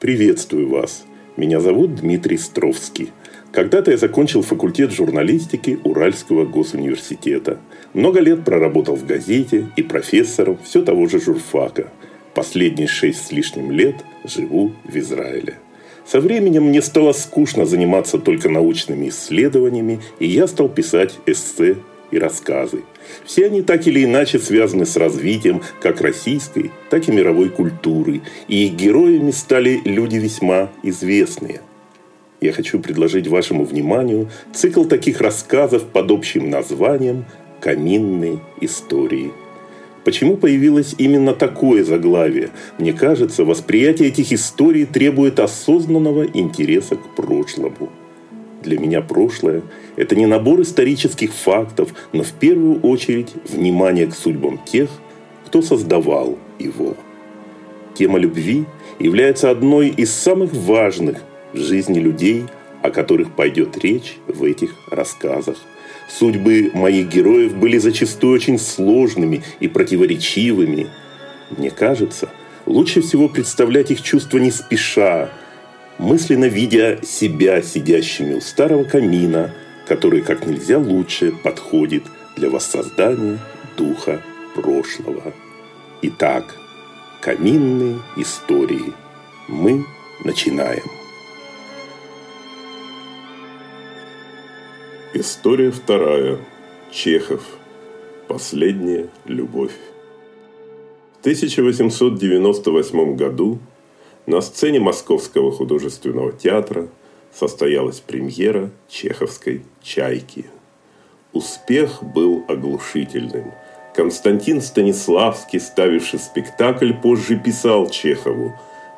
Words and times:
Приветствую 0.00 0.70
вас. 0.70 1.04
Меня 1.36 1.60
зовут 1.60 1.96
Дмитрий 1.96 2.38
Стровский. 2.38 3.10
Когда-то 3.52 3.90
я 3.90 3.98
закончил 3.98 4.40
факультет 4.40 4.92
журналистики 4.92 5.78
Уральского 5.84 6.46
госуниверситета. 6.46 7.58
Много 7.92 8.20
лет 8.20 8.42
проработал 8.42 8.96
в 8.96 9.04
газете 9.04 9.66
и 9.76 9.82
профессором 9.82 10.58
все 10.64 10.80
того 10.80 11.06
же 11.06 11.20
журфака. 11.20 11.92
Последние 12.34 12.88
шесть 12.88 13.26
с 13.26 13.30
лишним 13.30 13.72
лет 13.72 13.96
живу 14.24 14.72
в 14.84 14.96
Израиле. 14.96 15.58
Со 16.06 16.22
временем 16.22 16.64
мне 16.68 16.80
стало 16.80 17.12
скучно 17.12 17.66
заниматься 17.66 18.16
только 18.16 18.48
научными 18.48 19.10
исследованиями, 19.10 20.00
и 20.18 20.26
я 20.26 20.46
стал 20.46 20.70
писать 20.70 21.18
эссе 21.26 21.76
и 22.10 22.18
рассказы. 22.18 22.82
Все 23.24 23.46
они 23.46 23.62
так 23.62 23.86
или 23.86 24.04
иначе 24.04 24.38
связаны 24.38 24.86
с 24.86 24.96
развитием 24.96 25.62
как 25.80 26.00
российской, 26.00 26.70
так 26.90 27.08
и 27.08 27.12
мировой 27.12 27.48
культуры, 27.48 28.22
и 28.48 28.66
их 28.66 28.74
героями 28.74 29.30
стали 29.30 29.80
люди 29.84 30.16
весьма 30.16 30.70
известные. 30.82 31.60
Я 32.40 32.52
хочу 32.52 32.80
предложить 32.80 33.26
вашему 33.26 33.64
вниманию 33.64 34.30
цикл 34.54 34.84
таких 34.84 35.20
рассказов 35.20 35.84
под 35.84 36.10
общим 36.10 36.48
названием 36.48 37.26
«Каминные 37.60 38.40
истории». 38.60 39.32
Почему 40.04 40.38
появилось 40.38 40.94
именно 40.96 41.34
такое 41.34 41.84
заглавие? 41.84 42.48
Мне 42.78 42.94
кажется, 42.94 43.44
восприятие 43.44 44.08
этих 44.08 44.32
историй 44.32 44.86
требует 44.86 45.38
осознанного 45.38 46.24
интереса 46.24 46.96
к 46.96 47.14
прошлому– 47.14 47.90
для 48.62 48.78
меня 48.78 49.00
прошлое– 49.00 49.62
это 49.96 50.16
не 50.16 50.26
набор 50.26 50.60
исторических 50.62 51.32
фактов, 51.32 51.92
но 52.12 52.22
в 52.22 52.32
первую 52.32 52.80
очередь 52.80 53.28
внимание 53.48 54.06
к 54.06 54.14
судьбам 54.14 54.58
тех, 54.64 54.90
кто 55.46 55.62
создавал 55.62 56.38
его. 56.58 56.96
Тема 57.94 58.18
любви 58.18 58.64
является 58.98 59.50
одной 59.50 59.88
из 59.88 60.12
самых 60.12 60.52
важных 60.52 61.18
в 61.52 61.58
жизни 61.58 61.98
людей, 61.98 62.44
о 62.82 62.90
которых 62.90 63.34
пойдет 63.34 63.76
речь 63.78 64.16
в 64.26 64.44
этих 64.44 64.74
рассказах. 64.90 65.56
Судьбы 66.08 66.70
моих 66.74 67.08
героев 67.08 67.54
были 67.54 67.78
зачастую 67.78 68.34
очень 68.34 68.58
сложными 68.58 69.42
и 69.60 69.68
противоречивыми. 69.68 70.88
Мне 71.56 71.70
кажется, 71.70 72.30
лучше 72.66 73.00
всего 73.00 73.28
представлять 73.28 73.90
их 73.90 74.02
чувства 74.02 74.38
не 74.38 74.50
спеша, 74.50 75.30
мысленно 76.00 76.46
видя 76.46 76.98
себя 77.02 77.60
сидящими 77.60 78.34
у 78.34 78.40
старого 78.40 78.84
камина, 78.84 79.54
который 79.86 80.22
как 80.22 80.46
нельзя 80.46 80.78
лучше 80.78 81.30
подходит 81.30 82.04
для 82.36 82.48
воссоздания 82.48 83.38
духа 83.76 84.22
прошлого. 84.54 85.34
Итак, 86.00 86.56
каминные 87.20 87.98
истории. 88.16 88.94
Мы 89.46 89.84
начинаем. 90.24 90.84
История 95.12 95.70
вторая. 95.70 96.38
Чехов. 96.90 97.42
Последняя 98.26 99.10
любовь. 99.26 99.72
В 101.18 101.20
1898 101.20 103.16
году 103.16 103.58
на 104.30 104.40
сцене 104.40 104.78
Московского 104.78 105.50
художественного 105.50 106.32
театра 106.32 106.88
состоялась 107.34 107.98
премьера 107.98 108.70
чеховской 108.88 109.62
«Чайки». 109.82 110.46
Успех 111.32 112.02
был 112.02 112.44
оглушительным. 112.46 113.52
Константин 113.94 114.62
Станиславский, 114.62 115.58
ставивший 115.60 116.20
спектакль, 116.20 116.92
позже 116.92 117.36
писал 117.36 117.90
Чехову 117.90 118.52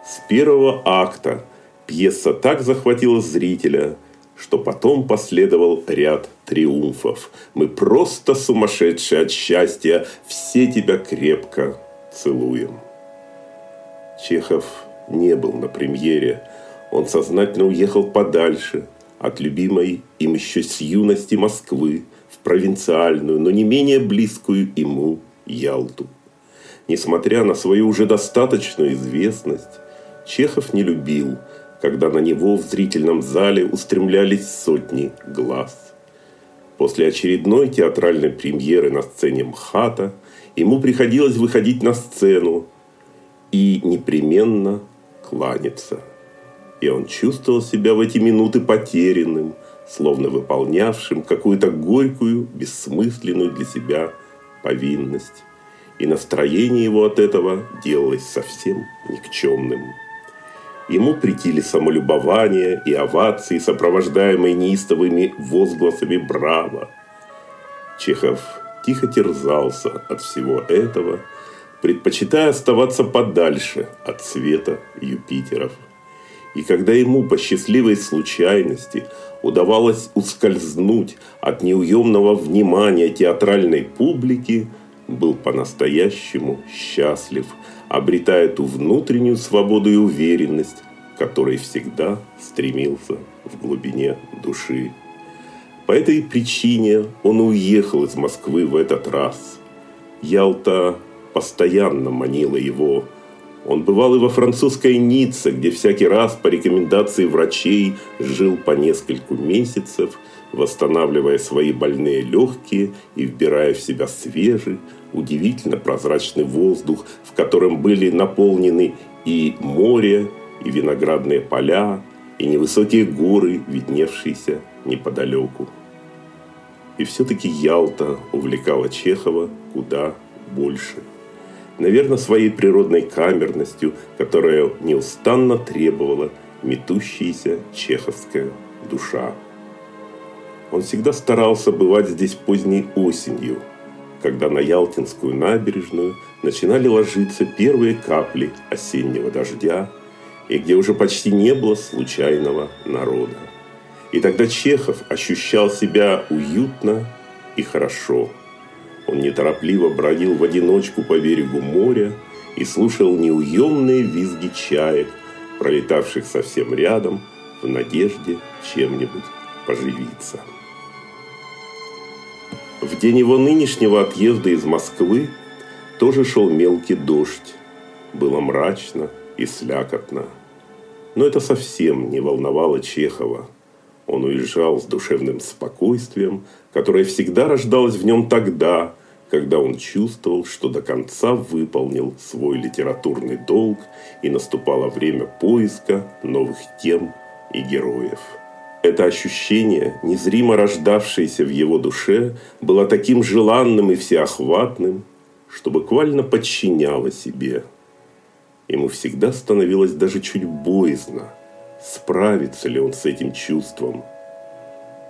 «С 0.07 0.21
первого 0.29 0.83
акта 0.85 1.45
пьеса 1.87 2.35
так 2.35 2.61
захватила 2.61 3.23
зрителя, 3.23 3.97
что 4.37 4.59
потом 4.59 5.07
последовал 5.07 5.83
ряд 5.87 6.29
триумфов. 6.45 7.31
Мы 7.55 7.69
просто 7.69 8.35
сумасшедшие 8.35 9.23
от 9.23 9.31
счастья, 9.31 10.07
все 10.27 10.71
тебя 10.71 10.99
крепко 10.99 11.79
целуем». 12.13 12.79
Чехов 14.23 14.65
не 15.09 15.35
был 15.37 15.53
на 15.53 15.69
премьере. 15.69 16.43
Он 16.91 17.07
сознательно 17.07 17.67
уехал 17.67 18.05
подальше 18.05 18.87
от 19.19 19.41
любимой 19.41 20.03
им 20.19 20.35
еще 20.35 20.63
с 20.63 20.81
юности 20.81 21.37
Москвы 21.37 22.05
в 22.29 22.39
провинциальную, 22.39 23.41
но 23.41 23.51
не 23.51 23.65
менее 23.65 24.01
близкую 24.01 24.73
ему 24.75 25.21
Ялту. 25.47 26.07
Несмотря 26.89 27.45
на 27.45 27.55
свою 27.55 27.89
уже 27.89 28.07
достаточную 28.07 28.95
известность, 28.95 29.81
Чехов 30.27 30.75
не 30.75 30.83
любил, 30.83 31.39
когда 31.81 32.11
на 32.11 32.19
него 32.19 32.57
в 32.57 32.63
зрительном 32.63 33.23
зале 33.23 33.65
устремлялись 33.65 34.49
сотни 34.49 35.13
глаз. 35.27 35.95
После 36.79 37.09
очередной 37.09 37.69
театральной 37.69 38.31
премьеры 38.31 38.91
на 38.91 39.03
сцене 39.03 39.45
МХАТа 39.45 40.13
ему 40.57 40.81
приходилось 40.81 41.37
выходить 41.37 41.83
на 41.83 41.95
сцену 41.95 42.67
и 43.53 43.81
непременно 43.85 44.81
кланяться. 45.33 46.01
И 46.83 46.89
он 46.89 47.07
чувствовал 47.07 47.63
себя 47.63 47.95
в 47.95 48.01
эти 48.01 48.19
минуты 48.19 48.61
потерянным, 48.61 49.55
словно 49.89 50.29
выполнявшим 50.29 51.23
какую-то 51.23 51.71
горькую, 51.71 52.47
бессмысленную 52.53 53.53
для 53.53 53.65
себя 53.65 54.13
повинность. 54.63 55.45
И 55.99 56.07
настроение 56.07 56.85
его 56.85 57.05
от 57.05 57.19
этого 57.19 57.63
делалось 57.83 58.27
совсем 58.27 58.85
никчемным. 59.09 59.81
Ему 60.89 61.15
притили 61.15 61.61
самолюбование 61.61 62.83
и 62.85 62.93
овации, 62.93 63.59
сопровождаемые 63.59 64.55
неистовыми 64.55 65.35
возгласами 65.39 66.19
«Браво!». 66.19 66.91
Чехов 67.99 68.41
тихо 68.85 69.07
терзался 69.07 69.91
от 70.11 70.21
всего 70.21 70.61
этого– 70.61 71.21
предпочитая 71.83 72.51
оставаться 72.51 73.03
подальше 73.05 73.89
от 74.07 74.23
света 74.23 74.81
Юпитеров. 75.01 75.73
И 76.55 76.63
когда 76.63 76.93
ему 76.93 77.25
по 77.25 77.37
счастливой 77.37 77.97
случайности 77.97 79.05
удавалось 79.43 80.11
ускользнуть 80.15 81.17
от 81.41 81.63
неуемного 81.63 82.35
внимания 82.35 83.09
театральной 83.09 83.83
публики, 83.83 84.69
был 85.09 85.35
по-настоящему 85.35 86.61
счастлив, 86.73 87.47
обретая 87.89 88.49
ту 88.49 88.65
внутреннюю 88.65 89.37
свободу 89.37 89.91
и 89.91 89.97
уверенность, 89.97 90.85
которой 91.19 91.57
всегда 91.57 92.21
стремился 92.41 93.17
в 93.45 93.61
глубине 93.61 94.19
души. 94.43 94.93
По 95.87 95.93
этой 95.93 96.23
причине 96.23 97.07
он 97.25 97.41
уехал 97.41 98.05
из 98.05 98.15
Москвы 98.15 98.67
в 98.67 98.77
этот 98.77 99.09
раз. 99.09 99.59
Ялта 100.23 100.97
постоянно 101.33 102.11
манила 102.11 102.57
его. 102.57 103.05
Он 103.65 103.85
бывал 103.85 104.17
и 104.17 104.19
во 104.19 104.29
французской 104.29 104.97
Ницце, 104.99 105.53
где 105.53 105.71
всякий 105.71 106.09
раз 106.09 106.35
по 106.35 106.49
рекомендации 106.49 107.27
врачей 107.27 107.95
жил 108.19 108.57
по 108.57 108.73
нескольку 108.73 109.35
месяцев, 109.35 110.19
восстанавливая 110.53 111.39
свои 111.39 111.73
больные 111.73 112.23
легкие 112.23 112.93
и 113.15 113.25
вбирая 113.25 113.73
в 113.73 113.81
себя 113.81 114.09
свежий, 114.09 114.79
удивительно 115.13 115.77
прозрачный 115.77 116.45
воздух, 116.45 117.07
в 117.23 117.35
котором 117.35 117.81
были 117.81 118.11
наполнены 118.11 118.95
и 119.25 119.55
море, 119.61 120.29
и 120.65 120.71
виноградные 120.71 121.41
поля, 121.41 122.03
и 122.39 122.47
невысокие 122.47 123.05
горы, 123.05 123.61
видневшиеся 123.69 124.61
неподалеку. 124.85 125.69
И 126.99 127.05
все-таки 127.05 127.49
Ялта 127.49 128.19
увлекала 128.33 128.89
Чехова 128.89 129.49
куда 129.73 130.15
больше– 130.51 130.97
наверное, 131.79 132.19
своей 132.19 132.51
природной 132.51 133.03
камерностью, 133.03 133.95
которая 134.19 134.71
неустанно 134.81 135.59
требовала 135.59 136.31
метущаяся 136.63 137.59
чеховская 137.75 138.51
душа. 138.91 139.33
Он 140.71 140.83
всегда 140.83 141.13
старался 141.13 141.71
бывать 141.71 142.09
здесь 142.09 142.35
поздней 142.35 142.87
осенью, 142.95 143.61
когда 144.23 144.49
на 144.49 144.59
Ялтинскую 144.59 145.35
набережную 145.35 146.15
начинали 146.43 146.89
ложиться 146.89 147.45
первые 147.45 147.95
капли 147.95 148.51
осеннего 148.71 149.31
дождя, 149.31 149.91
и 150.49 150.59
где 150.59 150.75
уже 150.75 150.95
почти 150.95 151.31
не 151.31 151.55
было 151.55 151.75
случайного 151.75 152.69
народа. 152.85 153.37
И 154.13 154.21
тогда 154.21 154.47
Чехов 154.47 155.03
ощущал 155.09 155.71
себя 155.71 156.25
уютно 156.31 157.07
и 157.57 157.63
хорошо– 157.63 158.31
он 159.13 159.21
неторопливо 159.21 159.91
бродил 159.91 160.35
в 160.35 160.43
одиночку 160.43 161.03
по 161.03 161.19
берегу 161.19 161.61
моря 161.61 162.15
и 162.57 162.65
слушал 162.65 163.15
неуемные 163.15 164.03
визги 164.03 164.51
чаек, 164.55 165.09
пролетавших 165.59 166.25
совсем 166.25 166.73
рядом, 166.73 167.21
в 167.63 167.69
надежде 167.69 168.39
чем-нибудь 168.75 169.23
поживиться. 169.67 170.41
В 172.81 172.99
день 172.99 173.19
его 173.19 173.37
нынешнего 173.37 174.01
отъезда 174.01 174.49
из 174.49 174.65
Москвы 174.65 175.29
тоже 175.99 176.25
шел 176.25 176.49
мелкий 176.49 176.95
дождь. 176.95 177.55
Было 178.15 178.41
мрачно 178.41 179.11
и 179.37 179.45
слякотно. 179.45 180.25
Но 181.15 181.27
это 181.27 181.39
совсем 181.39 182.11
не 182.11 182.21
волновало 182.21 182.81
Чехова. 182.81 183.47
Он 184.07 184.25
уезжал 184.25 184.81
с 184.81 184.85
душевным 184.85 185.39
спокойствием, 185.41 186.45
которое 186.73 187.05
всегда 187.05 187.47
рождалось 187.47 187.97
в 187.97 188.05
нем 188.05 188.29
тогда, 188.29 188.95
когда 189.33 189.59
он 189.59 189.79
чувствовал, 189.79 190.45
что 190.45 190.69
до 190.69 190.83
конца 190.83 191.33
выполнил 191.33 192.15
свой 192.21 192.59
литературный 192.59 193.39
долг 193.39 193.79
и 194.21 194.29
наступало 194.29 194.91
время 194.91 195.25
поиска 195.25 196.07
новых 196.23 196.59
тем 196.83 197.15
и 197.55 197.63
героев. 197.63 198.21
Это 198.83 199.05
ощущение, 199.05 199.99
незримо 200.03 200.55
рождавшееся 200.57 201.47
в 201.47 201.49
его 201.49 201.79
душе, 201.79 202.37
было 202.61 202.87
таким 202.87 203.23
желанным 203.23 203.91
и 203.91 203.95
всеохватным, 203.95 205.03
что 205.49 205.71
буквально 205.71 206.23
подчиняло 206.23 207.11
себе. 207.11 207.65
Ему 208.69 208.89
всегда 208.89 209.33
становилось 209.33 209.95
даже 209.95 210.21
чуть 210.21 210.45
боязно, 210.45 211.31
справится 211.83 212.69
ли 212.69 212.79
он 212.79 212.93
с 212.93 213.07
этим 213.07 213.33
чувством. 213.33 214.05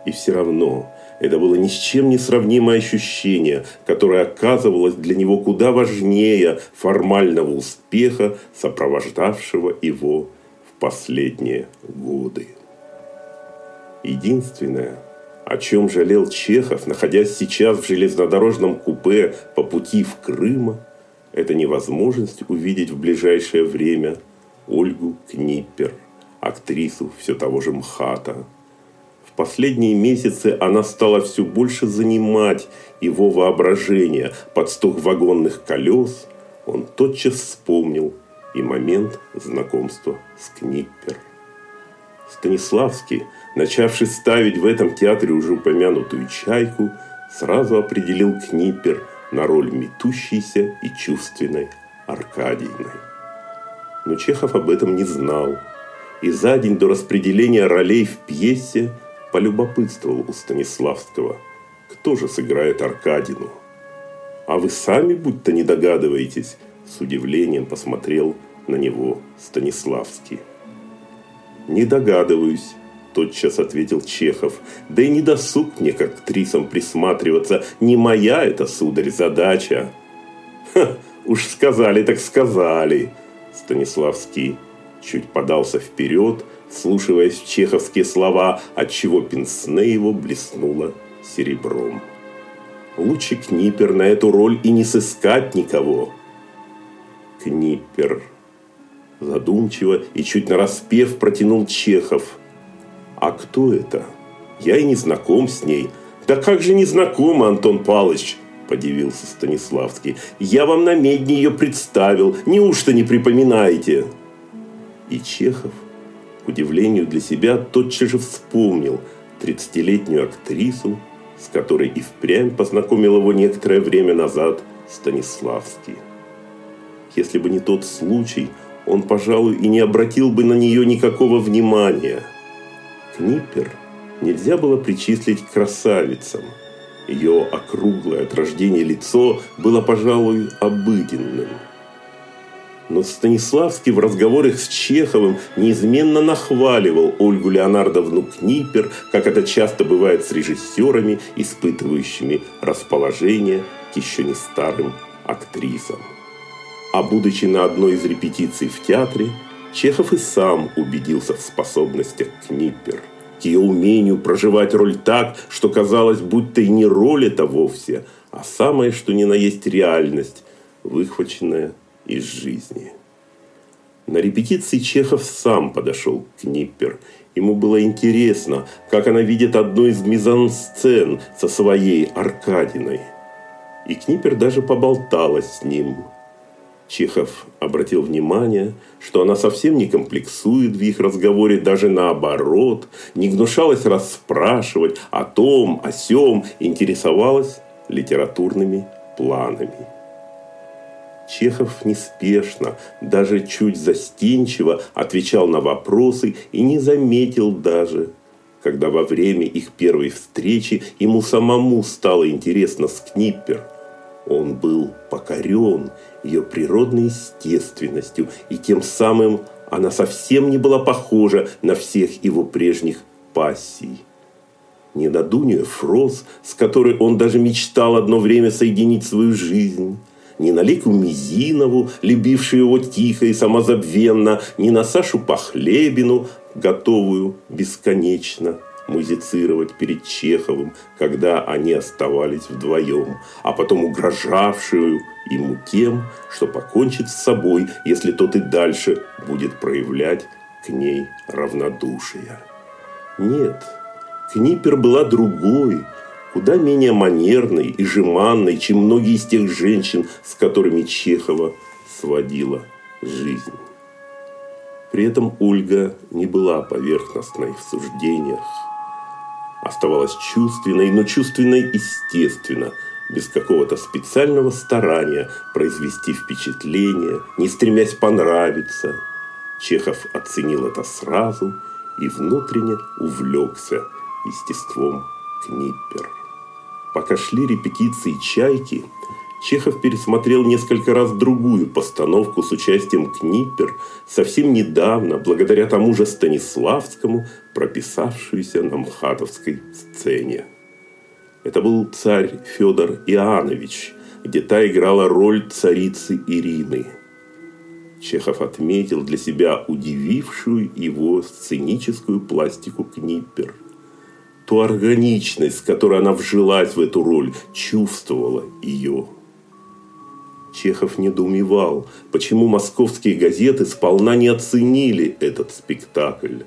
И 0.05 0.11
все 0.11 0.33
равно 0.33 0.91
это 1.21 1.39
было 1.39 1.55
ни 1.55 1.69
с 1.69 1.79
чем 1.79 2.09
не 2.09 2.19
сравнимое 2.19 2.79
ощущение, 2.79 3.65
которое 3.87 4.23
оказывалось 4.23 4.95
для 4.95 5.15
него 5.15 5.39
куда 5.39 5.71
важнее 5.71 6.59
формального 6.75 7.53
успеха, 7.53 8.37
сопровождавшего 8.55 9.77
его 9.81 10.31
в 10.69 10.81
последние 10.81 11.69
годы. 11.83 12.49
Единственное, 14.03 14.99
о 15.45 15.57
чем 15.59 15.89
жалел 15.89 16.29
Чехов, 16.29 16.89
находясь 16.89 17.37
сейчас 17.37 17.79
в 17.79 17.87
железнодорожном 17.87 18.75
купе 18.77 19.35
по 19.55 19.63
пути 19.63 20.03
в 20.03 20.17
Крым, 20.17 20.79
это 21.33 21.55
невозможность 21.55 22.43
увидеть 22.49 22.91
в 22.91 22.99
ближайшее 22.99 23.65
время 23.65 24.17
Ольгу 24.67 25.17
Книппер, 25.31 25.93
актрису 26.41 27.13
все 27.19 27.35
того 27.35 27.61
же 27.61 27.73
МХАТа, 27.73 28.45
в 29.33 29.35
последние 29.35 29.95
месяцы 29.95 30.59
она 30.61 30.83
стала 30.83 31.23
все 31.23 31.43
больше 31.43 31.87
занимать 31.87 32.69
его 33.01 33.31
воображение 33.31 34.33
под 34.55 34.69
стук 34.69 35.01
вагонных 35.01 35.65
колес. 35.65 36.29
Он 36.67 36.85
тотчас 36.85 37.35
вспомнил 37.37 38.13
и 38.55 38.61
момент 38.61 39.19
знакомства 39.35 40.19
с 40.39 40.51
Книппер. 40.59 41.17
Станиславский, 42.31 43.23
начавший 43.57 44.07
ставить 44.07 44.59
в 44.59 44.67
этом 44.67 44.95
театре 44.95 45.33
уже 45.33 45.55
упомянутую 45.55 46.29
«Чайку», 46.29 46.91
сразу 47.35 47.79
определил 47.79 48.35
Книппер 48.39 49.03
на 49.31 49.47
роль 49.47 49.71
метущейся 49.71 50.77
и 50.83 50.91
чувственной 50.99 51.71
Аркадийной. 52.07 53.01
Но 54.05 54.17
Чехов 54.17 54.55
об 54.55 54.69
этом 54.69 54.95
не 54.95 55.05
знал. 55.05 55.57
И 56.21 56.31
за 56.31 56.59
день 56.59 56.79
до 56.79 56.89
распределения 56.89 57.67
ролей 57.67 58.05
в 58.05 58.19
пьесе 58.19 58.91
полюбопытствовал 59.33 60.25
у 60.29 60.33
Станиславского, 60.33 61.39
кто 61.89 62.17
же 62.17 62.29
сыграет 62.29 62.83
Аркадину. 62.83 63.51
А 64.47 64.59
вы 64.59 64.71
сами 64.71 65.15
будто 65.15 65.53
не 65.53 65.63
догадываетесь, 65.63 66.59
с 66.87 67.01
удивлением 67.01 67.67
посмотрел 67.67 68.37
на 68.67 68.77
него 68.77 69.19
Станиславский. 69.39 70.41
«Не 71.69 71.85
догадываюсь»,– 71.85 72.75
тотчас 73.15 73.59
ответил 73.59 74.01
Чехов. 74.01 74.61
«Да 74.89 75.03
и 75.03 75.09
не 75.09 75.23
досуг 75.23 75.81
мне 75.81 75.93
к 75.93 76.01
актрисам 76.03 76.67
присматриваться. 76.67 77.65
Не 77.81 77.97
моя 77.97 78.45
это, 78.45 78.67
сударь, 78.67 79.11
задача». 79.11 79.93
«Ха, 80.75 80.97
уж 81.25 81.47
сказали 81.47 82.03
так 82.03 82.19
сказали»,– 82.19 83.11
Станиславский 83.55 84.57
чуть 85.03 85.25
подался 85.25 85.79
вперед, 85.79 86.45
вслушиваясь 86.73 87.41
в 87.41 87.47
чеховские 87.47 88.05
слова, 88.05 88.61
отчего 88.75 89.21
пенсне 89.21 89.93
его 89.93 90.13
блеснуло 90.13 90.93
серебром. 91.23 92.01
Лучше 92.97 93.37
Книпер 93.37 93.95
на 93.95 94.03
эту 94.03 94.31
роль 94.31 94.59
и 94.63 94.71
не 94.71 94.85
сыскать 94.85 95.55
никого. 95.55 96.13
Книпер. 97.43 98.23
Задумчиво 99.21 100.03
и 100.15 100.25
чуть 100.25 100.49
нараспев 100.49 101.19
протянул 101.19 101.67
Чехов. 101.67 102.39
А 103.17 103.31
кто 103.33 103.73
это? 103.73 104.05
Я 104.61 104.77
и 104.77 104.85
не 104.85 104.95
знаком 104.95 105.49
с 105.49 105.65
ней. 105.65 105.91
Да 106.27 106.37
как 106.37 106.61
же 106.61 106.75
не 106.75 106.85
знаком, 106.85 107.43
Антон 107.43 107.83
Палыч? 107.85 108.37
Подивился 108.69 109.27
Станиславский. 109.27 110.17
Я 110.39 110.67
вам 110.67 110.85
на 110.85 110.95
медне 110.95 111.37
ее 111.37 111.51
представил. 111.51 112.37
Неужто 112.47 112.93
не 112.93 113.05
припоминаете? 113.05 114.07
И 115.09 115.21
Чехов 115.21 115.73
к 116.45 116.49
удивлению 116.49 117.07
для 117.07 117.21
себя, 117.21 117.57
тотчас 117.57 118.11
же 118.11 118.19
вспомнил 118.19 119.01
30-летнюю 119.41 120.25
актрису, 120.25 120.99
с 121.39 121.49
которой 121.49 121.89
и 121.89 122.01
впрямь 122.01 122.51
познакомил 122.51 123.17
его 123.17 123.33
некоторое 123.33 123.81
время 123.81 124.15
назад 124.15 124.63
Станиславский. 124.89 125.97
Если 127.17 127.39
бы 127.39 127.51
не 127.51 127.61
тот 127.61 127.85
случай, 127.85 128.49
он, 128.87 129.03
пожалуй, 129.03 129.57
и 129.57 129.69
не 129.69 129.81
обратил 129.81 130.31
бы 130.31 130.45
на 130.45 130.55
нее 130.55 130.85
никакого 130.87 131.39
внимания. 131.39 132.23
Книппер 133.17 133.71
нельзя 134.21 134.57
было 134.57 134.77
причислить 134.77 135.45
к 135.45 135.53
красавицам. 135.53 136.43
Ее 137.09 137.43
округлое 137.45 138.23
от 138.23 138.35
рождения 138.35 138.85
лицо 138.85 139.41
было, 139.59 139.81
пожалуй, 139.81 140.49
обыденным– 140.61 141.49
но 142.89 143.03
Станиславский 143.03 143.93
в 143.93 143.99
разговорах 143.99 144.59
с 144.59 144.69
Чеховым 144.69 145.39
неизменно 145.57 146.21
нахваливал 146.21 147.15
Ольгу 147.19 147.51
Леонардовну 147.51 148.23
Книпер, 148.23 148.91
как 149.11 149.27
это 149.27 149.43
часто 149.43 149.85
бывает 149.85 150.25
с 150.25 150.33
режиссерами, 150.33 151.21
испытывающими 151.37 152.43
расположение 152.61 153.63
к 153.93 153.97
еще 153.97 154.25
не 154.25 154.35
старым 154.35 154.93
актрисам. 155.25 156.01
А 156.93 157.03
будучи 157.03 157.47
на 157.47 157.65
одной 157.65 157.95
из 157.95 158.05
репетиций 158.05 158.69
в 158.69 158.83
театре, 158.83 159.31
Чехов 159.73 160.13
и 160.13 160.19
сам 160.19 160.71
убедился 160.77 161.35
в 161.35 161.41
способностях 161.41 162.29
Книпер, 162.47 163.03
к 163.41 163.45
ее 163.45 163.59
умению 163.59 164.19
проживать 164.19 164.75
роль 164.75 164.97
так, 164.97 165.37
что 165.49 165.71
казалось, 165.71 166.21
будто 166.21 166.61
и 166.61 166.69
не 166.69 166.85
роль 166.85 167.27
это 167.27 167.47
вовсе, 167.47 168.05
а 168.31 168.45
самое, 168.45 168.93
что 168.93 169.13
ни 169.15 169.25
на 169.25 169.33
есть 169.33 169.67
реальность, 169.67 170.45
выхваченная 170.85 171.73
из 172.07 172.25
жизни. 172.25 172.93
На 174.07 174.19
репетиции 174.19 174.79
Чехов 174.79 175.23
сам 175.23 175.73
подошел 175.73 176.21
к 176.21 176.43
Книппер. 176.43 176.99
Ему 177.35 177.55
было 177.55 177.83
интересно, 177.83 178.67
как 178.91 179.07
она 179.07 179.23
видит 179.23 179.57
одну 179.57 179.87
из 179.87 180.03
мизансцен 180.03 181.21
со 181.39 181.49
своей 181.49 182.07
Аркадиной. 182.15 183.01
И 183.89 183.95
Книппер 183.95 184.35
даже 184.35 184.61
поболталась 184.61 185.59
с 185.59 185.65
ним. 185.65 185.97
Чехов 186.89 187.47
обратил 187.59 188.03
внимание, 188.03 188.75
что 189.01 189.23
она 189.23 189.35
совсем 189.35 189.79
не 189.79 189.87
комплексует 189.89 190.77
в 190.77 190.83
их 190.83 191.01
разговоре, 191.01 191.59
даже 191.59 191.89
наоборот, 191.89 192.87
не 193.15 193.31
гнушалась 193.31 193.87
расспрашивать 193.87 195.01
о 195.11 195.25
том, 195.25 195.81
о 195.83 195.91
сем, 195.91 196.45
интересовалась 196.61 197.63
литературными 197.89 198.87
планами. 199.17 199.87
Чехов 201.33 201.87
неспешно, 201.87 202.77
даже 203.01 203.47
чуть 203.47 203.79
застенчиво 203.79 204.83
отвечал 204.93 205.47
на 205.47 205.61
вопросы 205.61 206.37
и 206.53 206.61
не 206.61 206.79
заметил 206.79 207.53
даже, 207.53 208.11
когда 208.63 208.91
во 208.91 209.05
время 209.05 209.47
их 209.47 209.71
первой 209.71 210.11
встречи 210.11 210.83
ему 210.99 211.23
самому 211.23 211.83
стало 211.85 212.29
интересно 212.29 212.87
с 212.87 213.01
Книппер. 213.13 213.67
Он 214.27 214.55
был 214.55 214.91
покорен 215.11 215.91
ее 216.23 216.43
природной 216.43 217.05
естественностью, 217.05 218.29
и 218.51 218.59
тем 218.59 218.83
самым 218.83 219.41
она 219.71 219.91
совсем 219.91 220.51
не 220.51 220.59
была 220.59 220.81
похожа 220.81 221.49
на 221.63 221.75
всех 221.75 222.23
его 222.23 222.45
прежних 222.45 222.99
пассий. 223.33 224.05
Не 224.95 225.09
на 225.09 225.27
Фрос, 225.65 226.25
с 226.43 226.53
которой 226.53 226.99
он 226.99 227.17
даже 227.17 227.39
мечтал 227.39 227.97
одно 227.97 228.21
время 228.21 228.51
соединить 228.51 229.07
свою 229.07 229.33
жизнь– 229.33 229.97
ни 230.43 230.51
на 230.51 230.61
Лику 230.61 230.91
Мизинову, 230.91 231.91
любившую 232.03 232.65
его 232.65 232.79
тихо 232.79 233.27
и 233.27 233.33
самозабвенно, 233.33 234.43
ни 234.59 234.71
на 234.71 234.85
Сашу 234.85 235.19
Похлебину, 235.21 236.27
готовую 236.55 237.37
бесконечно 237.49 238.59
музицировать 238.89 239.75
перед 239.75 240.05
Чеховым, 240.05 240.75
когда 240.99 241.43
они 241.43 241.73
оставались 241.73 242.51
вдвоем, 242.51 243.17
а 243.45 243.53
потом 243.53 243.85
угрожавшую 243.85 245.01
ему 245.31 245.57
тем, 245.71 246.03
что 246.29 246.49
покончит 246.49 247.09
с 247.09 247.23
собой, 247.23 247.69
если 247.85 248.11
тот 248.11 248.35
и 248.35 248.41
дальше 248.41 249.05
будет 249.27 249.61
проявлять 249.61 250.27
к 250.67 250.69
ней 250.69 251.07
равнодушие. 251.29 252.41
Нет, 253.19 253.63
Книпер 254.33 254.77
была 254.77 255.05
другой, 255.05 255.85
куда 256.33 256.57
менее 256.57 256.93
манерной 256.93 257.67
и 257.67 257.85
жеманной, 257.85 258.59
чем 258.59 258.79
многие 258.79 259.15
из 259.15 259.27
тех 259.27 259.51
женщин, 259.51 260.09
с 260.25 260.35
которыми 260.35 260.83
Чехова 260.83 261.53
сводила 262.01 262.63
жизнь. 263.03 263.53
При 264.93 265.05
этом 265.05 265.37
Ольга 265.41 265.95
не 266.11 266.27
была 266.27 266.63
поверхностной 266.63 267.53
в 267.53 267.63
суждениях. 267.71 268.45
Оставалась 269.63 270.15
чувственной, 270.35 270.91
но 270.91 271.05
чувственной 271.05 271.61
естественно, 271.73 272.73
без 273.15 273.29
какого-то 273.29 273.77
специального 273.77 274.51
старания 274.51 275.31
произвести 275.55 276.13
впечатление, 276.13 277.21
не 277.39 277.49
стремясь 277.49 277.95
понравиться. 277.95 278.97
Чехов 279.61 279.97
оценил 280.13 280.67
это 280.67 280.83
сразу 280.83 281.55
и 281.99 282.09
внутренне 282.09 282.77
увлекся 282.99 283.85
естеством 284.27 285.05
Книппер. 285.47 286.22
Пока 286.95 287.17
шли 287.17 287.47
репетиции 287.47 288.15
«Чайки», 288.23 288.85
Чехов 289.43 289.81
пересмотрел 289.81 290.45
несколько 290.45 290.95
раз 290.95 291.11
другую 291.11 291.67
постановку 291.67 292.45
с 292.45 292.53
участием 292.53 293.11
Книппер, 293.11 293.75
совсем 294.07 294.53
недавно, 294.53 295.19
благодаря 295.19 295.67
тому 295.67 295.95
же 295.95 296.07
Станиславскому, 296.07 297.27
прописавшуюся 297.53 298.63
на 298.63 298.77
МХАТовской 298.77 299.61
сцене. 299.75 300.45
Это 301.43 301.61
был 301.61 301.87
царь 301.87 302.39
Федор 302.57 303.01
Иоаннович, 303.07 303.95
где 304.23 304.43
та 304.43 304.65
играла 304.65 305.09
роль 305.09 305.49
царицы 305.51 306.21
Ирины. 306.29 306.87
Чехов 308.01 308.43
отметил 308.43 309.03
для 309.03 309.17
себя 309.17 309.65
удивившую 309.67 310.71
его 310.77 311.21
сценическую 311.23 312.21
пластику 312.21 312.85
Книппер. 312.85 313.55
Ту 314.53 314.61
органичность, 314.61 315.61
с 315.61 315.63
которой 315.63 316.01
она 316.01 316.13
вжилась 316.13 316.77
в 316.77 316.81
эту 316.83 317.03
роль, 317.03 317.33
чувствовала 317.55 318.45
ее. 318.61 319.07
Чехов 320.55 320.99
недоумевал, 320.99 321.87
почему 322.11 322.47
московские 322.49 323.15
газеты 323.15 323.65
сполна 323.65 324.15
не 324.15 324.29
оценили 324.29 325.17
этот 325.21 325.53
спектакль. 325.53 326.43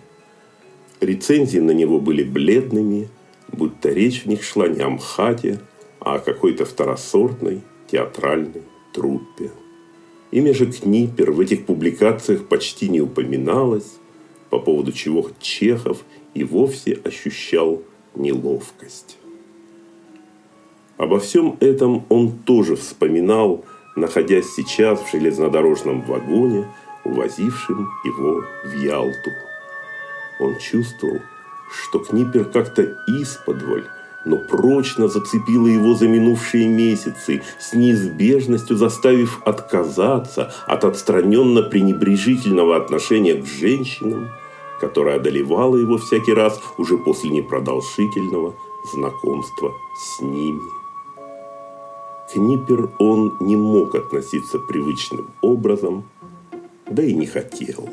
Рецензии 1.01 1.57
на 1.57 1.71
него 1.71 1.99
были 1.99 2.21
бледными, 2.21 3.09
будто 3.51 3.89
речь 3.89 4.21
в 4.21 4.25
них 4.27 4.43
шла 4.43 4.67
не 4.67 4.81
о 4.81 4.89
МХАТе, 4.91 5.59
а 5.99 6.17
о 6.17 6.19
какой-то 6.19 6.65
второсортной 6.65 7.61
театральной 7.89 8.61
труппе. 8.93 9.49
Имя 10.29 10.53
же 10.53 10.67
Книпер 10.67 11.31
в 11.31 11.39
этих 11.39 11.65
публикациях 11.65 12.45
почти 12.45 12.87
не 12.87 13.01
упоминалось, 13.01 13.95
по 14.51 14.59
поводу 14.59 14.91
чего 14.91 15.31
Чехов 15.39 16.03
и 16.35 16.43
вовсе 16.43 16.99
ощущал 17.03 17.81
неловкость. 18.15 19.17
Обо 20.97 21.19
всем 21.19 21.57
этом 21.59 22.05
он 22.09 22.31
тоже 22.45 22.75
вспоминал– 22.75 23.63
находясь 23.95 24.53
сейчас 24.53 24.99
в 24.99 25.11
железнодорожном 25.11 26.01
вагоне, 26.01 26.67
увозившем 27.03 27.89
его 28.03 28.43
в 28.65 28.73
Ялту. 28.73 29.31
Он 30.39 30.57
чувствовал, 30.59 31.19
что 31.71 31.99
Книпер 31.99 32.45
как-то 32.45 32.97
исподволь, 33.07 33.85
но 34.25 34.37
прочно 34.37 35.07
зацепила 35.07 35.67
его 35.67 35.93
за 35.93 36.07
минувшие 36.07 36.67
месяцы, 36.67 37.43
с 37.59 37.73
неизбежностью 37.73 38.75
заставив 38.75 39.41
отказаться 39.45 40.51
от 40.65 40.83
отстраненно-пренебрежительного 40.83 42.75
отношения 42.75 43.35
к 43.35 43.45
женщинам, 43.45 44.31
которое 44.85 45.15
одолевало 45.15 45.77
его 45.77 45.97
всякий 45.97 46.33
раз 46.33 46.61
уже 46.77 46.95
после 46.99 47.31
непродолжительного 47.31 48.53
знакомства 48.93 49.73
с 49.97 50.21
ними. 50.21 50.61
К 52.31 52.35
Ниппер 52.35 52.91
он 52.99 53.35
не 53.39 53.55
мог 53.55 53.95
относиться 53.95 54.59
привычным 54.59 55.31
образом, 55.41 56.03
да 56.87 57.01
и 57.01 57.15
не 57.15 57.25
хотел. 57.25 57.89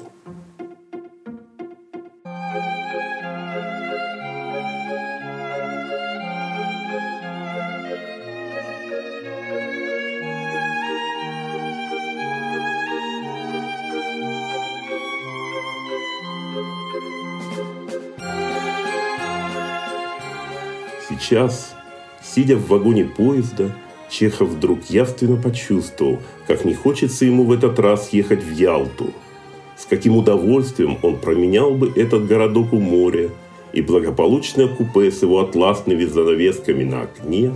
Сейчас, 21.22 21.76
сидя 22.20 22.56
в 22.56 22.66
вагоне 22.66 23.04
поезда, 23.04 23.72
Чехов 24.10 24.48
вдруг 24.48 24.90
явственно 24.90 25.40
почувствовал, 25.40 26.18
как 26.48 26.64
не 26.64 26.74
хочется 26.74 27.24
ему 27.24 27.44
в 27.44 27.52
этот 27.52 27.78
раз 27.78 28.12
ехать 28.12 28.42
в 28.42 28.52
Ялту. 28.52 29.12
С 29.76 29.84
каким 29.84 30.16
удовольствием 30.16 30.98
он 31.00 31.16
променял 31.18 31.74
бы 31.74 31.92
этот 31.94 32.26
городок 32.26 32.72
у 32.72 32.80
моря 32.80 33.30
и 33.72 33.82
благополучное 33.82 34.66
купе 34.66 35.12
с 35.12 35.22
его 35.22 35.40
атласными 35.40 36.04
занавесками 36.04 36.82
на 36.82 37.02
окне 37.02 37.52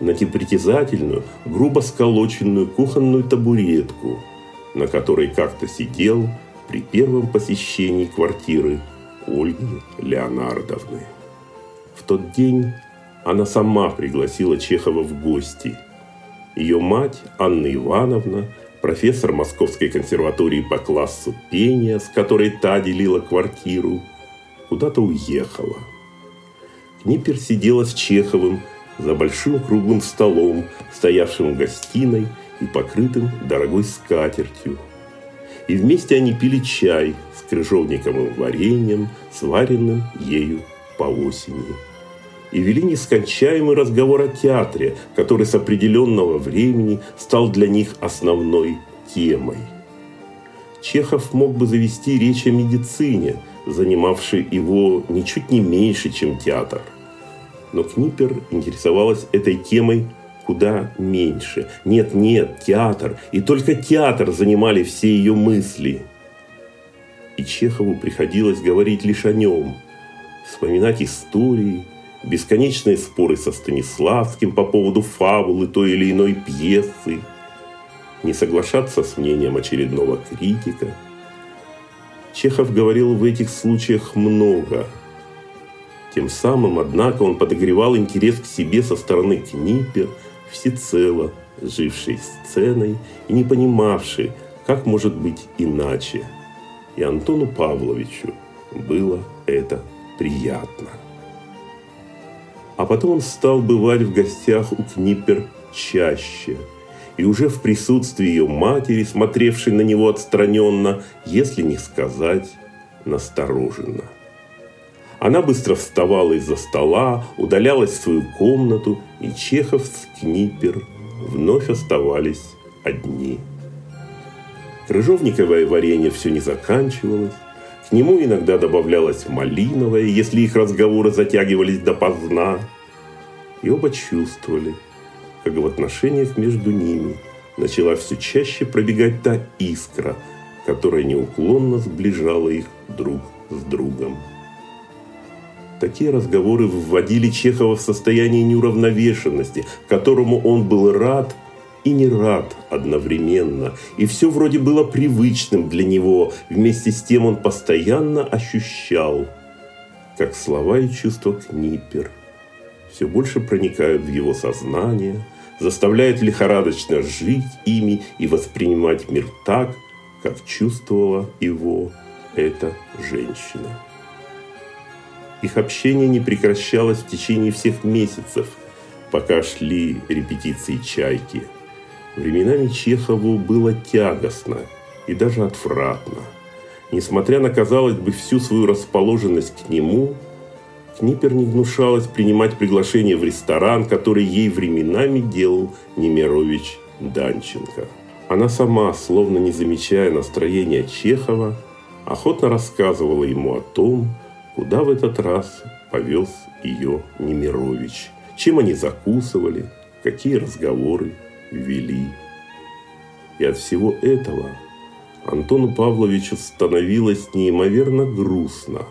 на 0.00 0.10
непритязательную, 0.10 1.22
грубо 1.44 1.80
сколоченную 1.80 2.66
кухонную 2.66 3.22
табуретку, 3.22 4.18
на 4.74 4.88
которой 4.88 5.28
как-то 5.28 5.68
сидел 5.68 6.28
при 6.68 6.80
первом 6.80 7.28
посещении 7.28 8.06
квартиры 8.06 8.80
Ольги 9.28 9.80
Леонардовны. 9.98 11.02
В 11.94 12.02
тот 12.02 12.32
день 12.32 12.72
она 13.24 13.46
сама 13.46 13.90
пригласила 13.90 14.56
Чехова 14.58 15.02
в 15.02 15.20
гости. 15.22 15.76
Ее 16.56 16.80
мать, 16.80 17.22
Анна 17.38 17.72
Ивановна, 17.72 18.46
профессор 18.80 19.32
Московской 19.32 19.88
консерватории 19.88 20.64
по 20.68 20.78
классу 20.78 21.34
пения, 21.50 21.98
с 21.98 22.08
которой 22.08 22.50
та 22.50 22.80
делила 22.80 23.20
квартиру, 23.20 24.02
куда-то 24.68 25.02
уехала. 25.02 25.78
Книпер 27.02 27.36
сидела 27.38 27.84
с 27.84 27.94
Чеховым 27.94 28.60
за 28.98 29.14
большим 29.14 29.60
круглым 29.60 30.00
столом, 30.00 30.64
стоявшим 30.92 31.54
в 31.54 31.58
гостиной 31.58 32.26
и 32.60 32.66
покрытым 32.66 33.30
дорогой 33.48 33.84
скатертью. 33.84 34.78
И 35.68 35.76
вместе 35.76 36.16
они 36.16 36.32
пили 36.32 36.58
чай 36.60 37.14
с 37.36 37.48
крыжовниковым 37.48 38.34
вареньем, 38.34 39.08
сваренным 39.32 40.02
ею 40.18 40.62
по 41.00 41.04
осени 41.04 41.64
и 42.52 42.60
вели 42.60 42.82
нескончаемый 42.82 43.74
разговор 43.74 44.20
о 44.20 44.28
театре, 44.28 44.96
который 45.16 45.46
с 45.46 45.54
определенного 45.54 46.36
времени 46.36 47.00
стал 47.16 47.48
для 47.48 47.68
них 47.68 47.94
основной 48.00 48.76
темой. 49.14 49.56
Чехов 50.82 51.32
мог 51.32 51.56
бы 51.56 51.66
завести 51.66 52.18
речь 52.18 52.46
о 52.46 52.50
медицине, 52.50 53.36
занимавшей 53.66 54.46
его 54.50 55.02
ничуть 55.08 55.50
не 55.50 55.60
меньше, 55.60 56.10
чем 56.10 56.36
театр. 56.36 56.82
Но 57.72 57.82
Книпер 57.82 58.34
интересовалась 58.50 59.26
этой 59.32 59.56
темой 59.56 60.06
куда 60.44 60.92
меньше. 60.98 61.70
Нет, 61.86 62.12
нет, 62.12 62.60
театр. 62.66 63.18
И 63.32 63.40
только 63.40 63.74
театр 63.74 64.32
занимали 64.32 64.82
все 64.82 65.08
ее 65.08 65.34
мысли. 65.34 66.02
И 67.38 67.44
Чехову 67.44 67.94
приходилось 67.94 68.60
говорить 68.60 69.04
лишь 69.04 69.24
о 69.24 69.32
нем. 69.32 69.76
Вспоминать 70.46 71.02
истории, 71.02 71.84
бесконечные 72.22 72.96
споры 72.96 73.36
со 73.36 73.52
Станиславским 73.52 74.52
по 74.52 74.64
поводу 74.64 75.02
фабулы 75.02 75.66
той 75.66 75.92
или 75.92 76.10
иной 76.10 76.34
пьесы, 76.34 77.20
не 78.22 78.34
соглашаться 78.34 79.02
с 79.02 79.16
мнением 79.16 79.56
очередного 79.56 80.18
критика. 80.18 80.94
Чехов 82.32 82.72
говорил 82.72 83.14
в 83.14 83.24
этих 83.24 83.50
случаях 83.50 84.14
много. 84.14 84.86
Тем 86.14 86.28
самым, 86.28 86.78
однако, 86.78 87.22
он 87.22 87.38
подогревал 87.38 87.96
интерес 87.96 88.40
к 88.40 88.46
себе 88.46 88.82
со 88.82 88.96
стороны 88.96 89.38
Книпер, 89.38 90.08
всецело 90.50 91.32
жившей 91.62 92.18
сценой 92.18 92.96
и 93.28 93.32
не 93.32 93.44
понимавшей, 93.44 94.32
как 94.66 94.86
может 94.86 95.14
быть 95.14 95.46
иначе. 95.58 96.26
И 96.96 97.02
Антону 97.02 97.46
Павловичу 97.46 98.34
было 98.72 99.20
это 99.46 99.82
приятно. 100.20 100.90
А 102.76 102.84
потом 102.84 103.12
он 103.12 103.20
стал 103.22 103.60
бывать 103.62 104.02
в 104.02 104.12
гостях 104.12 104.70
у 104.72 104.82
Книпер 104.82 105.46
чаще. 105.72 106.58
И 107.16 107.24
уже 107.24 107.48
в 107.48 107.62
присутствии 107.62 108.26
ее 108.26 108.46
матери, 108.46 109.02
смотревшей 109.04 109.72
на 109.72 109.80
него 109.80 110.10
отстраненно, 110.10 111.02
если 111.24 111.62
не 111.62 111.78
сказать 111.78 112.52
настороженно. 113.06 114.04
Она 115.20 115.40
быстро 115.40 115.74
вставала 115.74 116.34
из-за 116.34 116.56
стола, 116.56 117.24
удалялась 117.38 117.92
в 117.92 118.02
свою 118.02 118.22
комнату, 118.38 119.00
и 119.20 119.32
Чехов 119.32 119.86
с 119.86 120.20
Книпер 120.20 120.82
вновь 121.28 121.70
оставались 121.70 122.44
одни. 122.84 123.38
Крыжовниковое 124.86 125.66
варенье 125.66 126.10
все 126.10 126.30
не 126.30 126.40
заканчивалось, 126.40 127.32
к 127.90 127.92
нему 127.92 128.22
иногда 128.22 128.56
добавлялось 128.56 129.28
малиновое, 129.28 130.04
если 130.04 130.42
их 130.42 130.54
разговоры 130.54 131.10
затягивались 131.10 131.80
допоздна. 131.80 132.60
И 133.62 133.68
оба 133.68 133.90
чувствовали, 133.90 134.76
как 135.42 135.54
в 135.54 135.66
отношениях 135.66 136.38
между 136.38 136.70
ними 136.70 137.16
начала 137.56 137.96
все 137.96 138.16
чаще 138.16 138.64
пробегать 138.64 139.22
та 139.22 139.40
искра, 139.58 140.14
которая 140.66 141.02
неуклонно 141.02 141.78
сближала 141.78 142.48
их 142.48 142.66
друг 142.96 143.22
с 143.50 143.60
другом. 143.64 144.18
Такие 145.80 146.10
разговоры 146.10 146.68
вводили 146.68 147.28
Чехова 147.28 147.74
в 147.74 147.80
состояние 147.80 148.44
неуравновешенности, 148.44 149.66
которому 149.88 150.40
он 150.42 150.62
был 150.62 150.92
рад 150.92 151.34
и 151.84 151.90
не 151.90 152.08
рад 152.08 152.56
одновременно. 152.70 153.74
И 153.96 154.06
все 154.06 154.30
вроде 154.30 154.58
было 154.58 154.84
привычным 154.84 155.68
для 155.68 155.84
него. 155.84 156.32
Вместе 156.48 156.92
с 156.92 157.02
тем 157.02 157.26
он 157.26 157.36
постоянно 157.36 158.24
ощущал, 158.24 159.26
как 160.18 160.34
слова 160.34 160.78
и 160.78 160.88
чувства 160.88 161.34
Книпер 161.34 162.10
все 162.92 163.06
больше 163.06 163.40
проникают 163.40 164.02
в 164.02 164.08
его 164.08 164.34
сознание, 164.34 165.24
заставляют 165.58 166.20
лихорадочно 166.22 167.02
жить 167.02 167.44
ими 167.64 168.02
и 168.18 168.26
воспринимать 168.26 169.10
мир 169.10 169.26
так, 169.46 169.74
как 170.22 170.44
чувствовала 170.44 171.30
его 171.40 171.92
эта 172.34 172.74
женщина. 172.98 173.80
Их 175.42 175.56
общение 175.56 176.08
не 176.08 176.20
прекращалось 176.20 176.98
в 176.98 177.06
течение 177.06 177.52
всех 177.52 177.84
месяцев, 177.84 178.48
пока 179.10 179.42
шли 179.42 180.00
репетиции 180.08 180.76
«Чайки», 180.76 181.42
Временами 182.16 182.68
Чехову 182.68 183.38
было 183.38 183.72
тягостно 183.72 184.58
и 185.06 185.14
даже 185.14 185.44
отвратно. 185.44 186.18
Несмотря 186.92 187.38
на, 187.38 187.50
казалось 187.50 187.94
бы, 187.94 188.10
всю 188.10 188.40
свою 188.40 188.66
расположенность 188.66 189.64
к 189.66 189.68
нему, 189.68 190.14
Книпер 190.98 191.32
не 191.32 191.46
гнушалась 191.46 192.06
принимать 192.06 192.58
приглашение 192.58 193.16
в 193.16 193.24
ресторан, 193.24 193.84
который 193.84 194.24
ей 194.24 194.50
временами 194.50 195.20
делал 195.20 195.72
Немирович 195.96 196.78
Данченко. 196.98 197.86
Она 198.28 198.48
сама, 198.48 198.92
словно 198.92 199.38
не 199.38 199.50
замечая 199.50 200.10
настроения 200.10 200.84
Чехова, 200.84 201.56
охотно 202.04 202.48
рассказывала 202.48 203.24
ему 203.24 203.54
о 203.54 203.60
том, 203.60 204.08
куда 204.56 204.82
в 204.82 204.90
этот 204.90 205.18
раз 205.20 205.62
повез 205.90 206.28
ее 206.62 207.02
Немирович, 207.18 208.10
чем 208.36 208.58
они 208.58 208.74
закусывали, 208.74 209.70
какие 210.02 210.34
разговоры 210.34 211.14
вели. 211.50 212.08
И 213.38 213.44
от 213.44 213.56
всего 213.56 213.94
этого 214.02 214.50
Антону 215.24 215.74
Павловичу 215.74 216.36
становилось 216.36 217.34
неимоверно 217.34 218.04
грустно. 218.04 218.86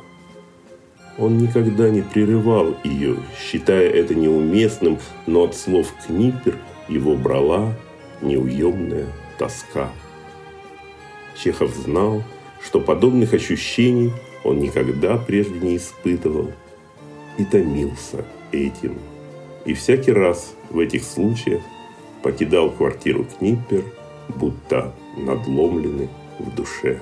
Он 1.18 1.38
никогда 1.38 1.89
не 1.89 2.01
прерывал 2.01 2.75
ее, 2.84 3.18
считая 3.38 3.89
это 3.89 4.16
неуместным, 4.16 5.00
но 5.28 5.44
от 5.44 5.56
слов 5.56 5.94
Книпер 6.06 6.58
его 6.88 7.16
брала 7.16 7.74
неуемная 8.22 9.08
тоска. 9.38 9.89
Чехов 11.36 11.72
знал, 11.75 12.24
что 12.63 12.80
подобных 12.80 13.34
ощущений 13.34 14.12
он 14.44 14.60
никогда 14.60 15.18
прежде 15.18 15.60
не 15.60 15.78
испытывал 15.78 16.51
и 17.38 17.46
томился 17.46 18.25
этим. 18.51 18.98
И 19.66 19.74
всякий 19.74 20.12
раз 20.12 20.54
в 20.70 20.80
этих 20.80 21.04
случаях 21.04 21.62
покидал 22.22 22.70
квартиру 22.72 23.26
Книппер, 23.38 23.84
будто 24.30 24.94
надломленный 25.18 26.10
в 26.40 26.54
душе. 26.56 27.00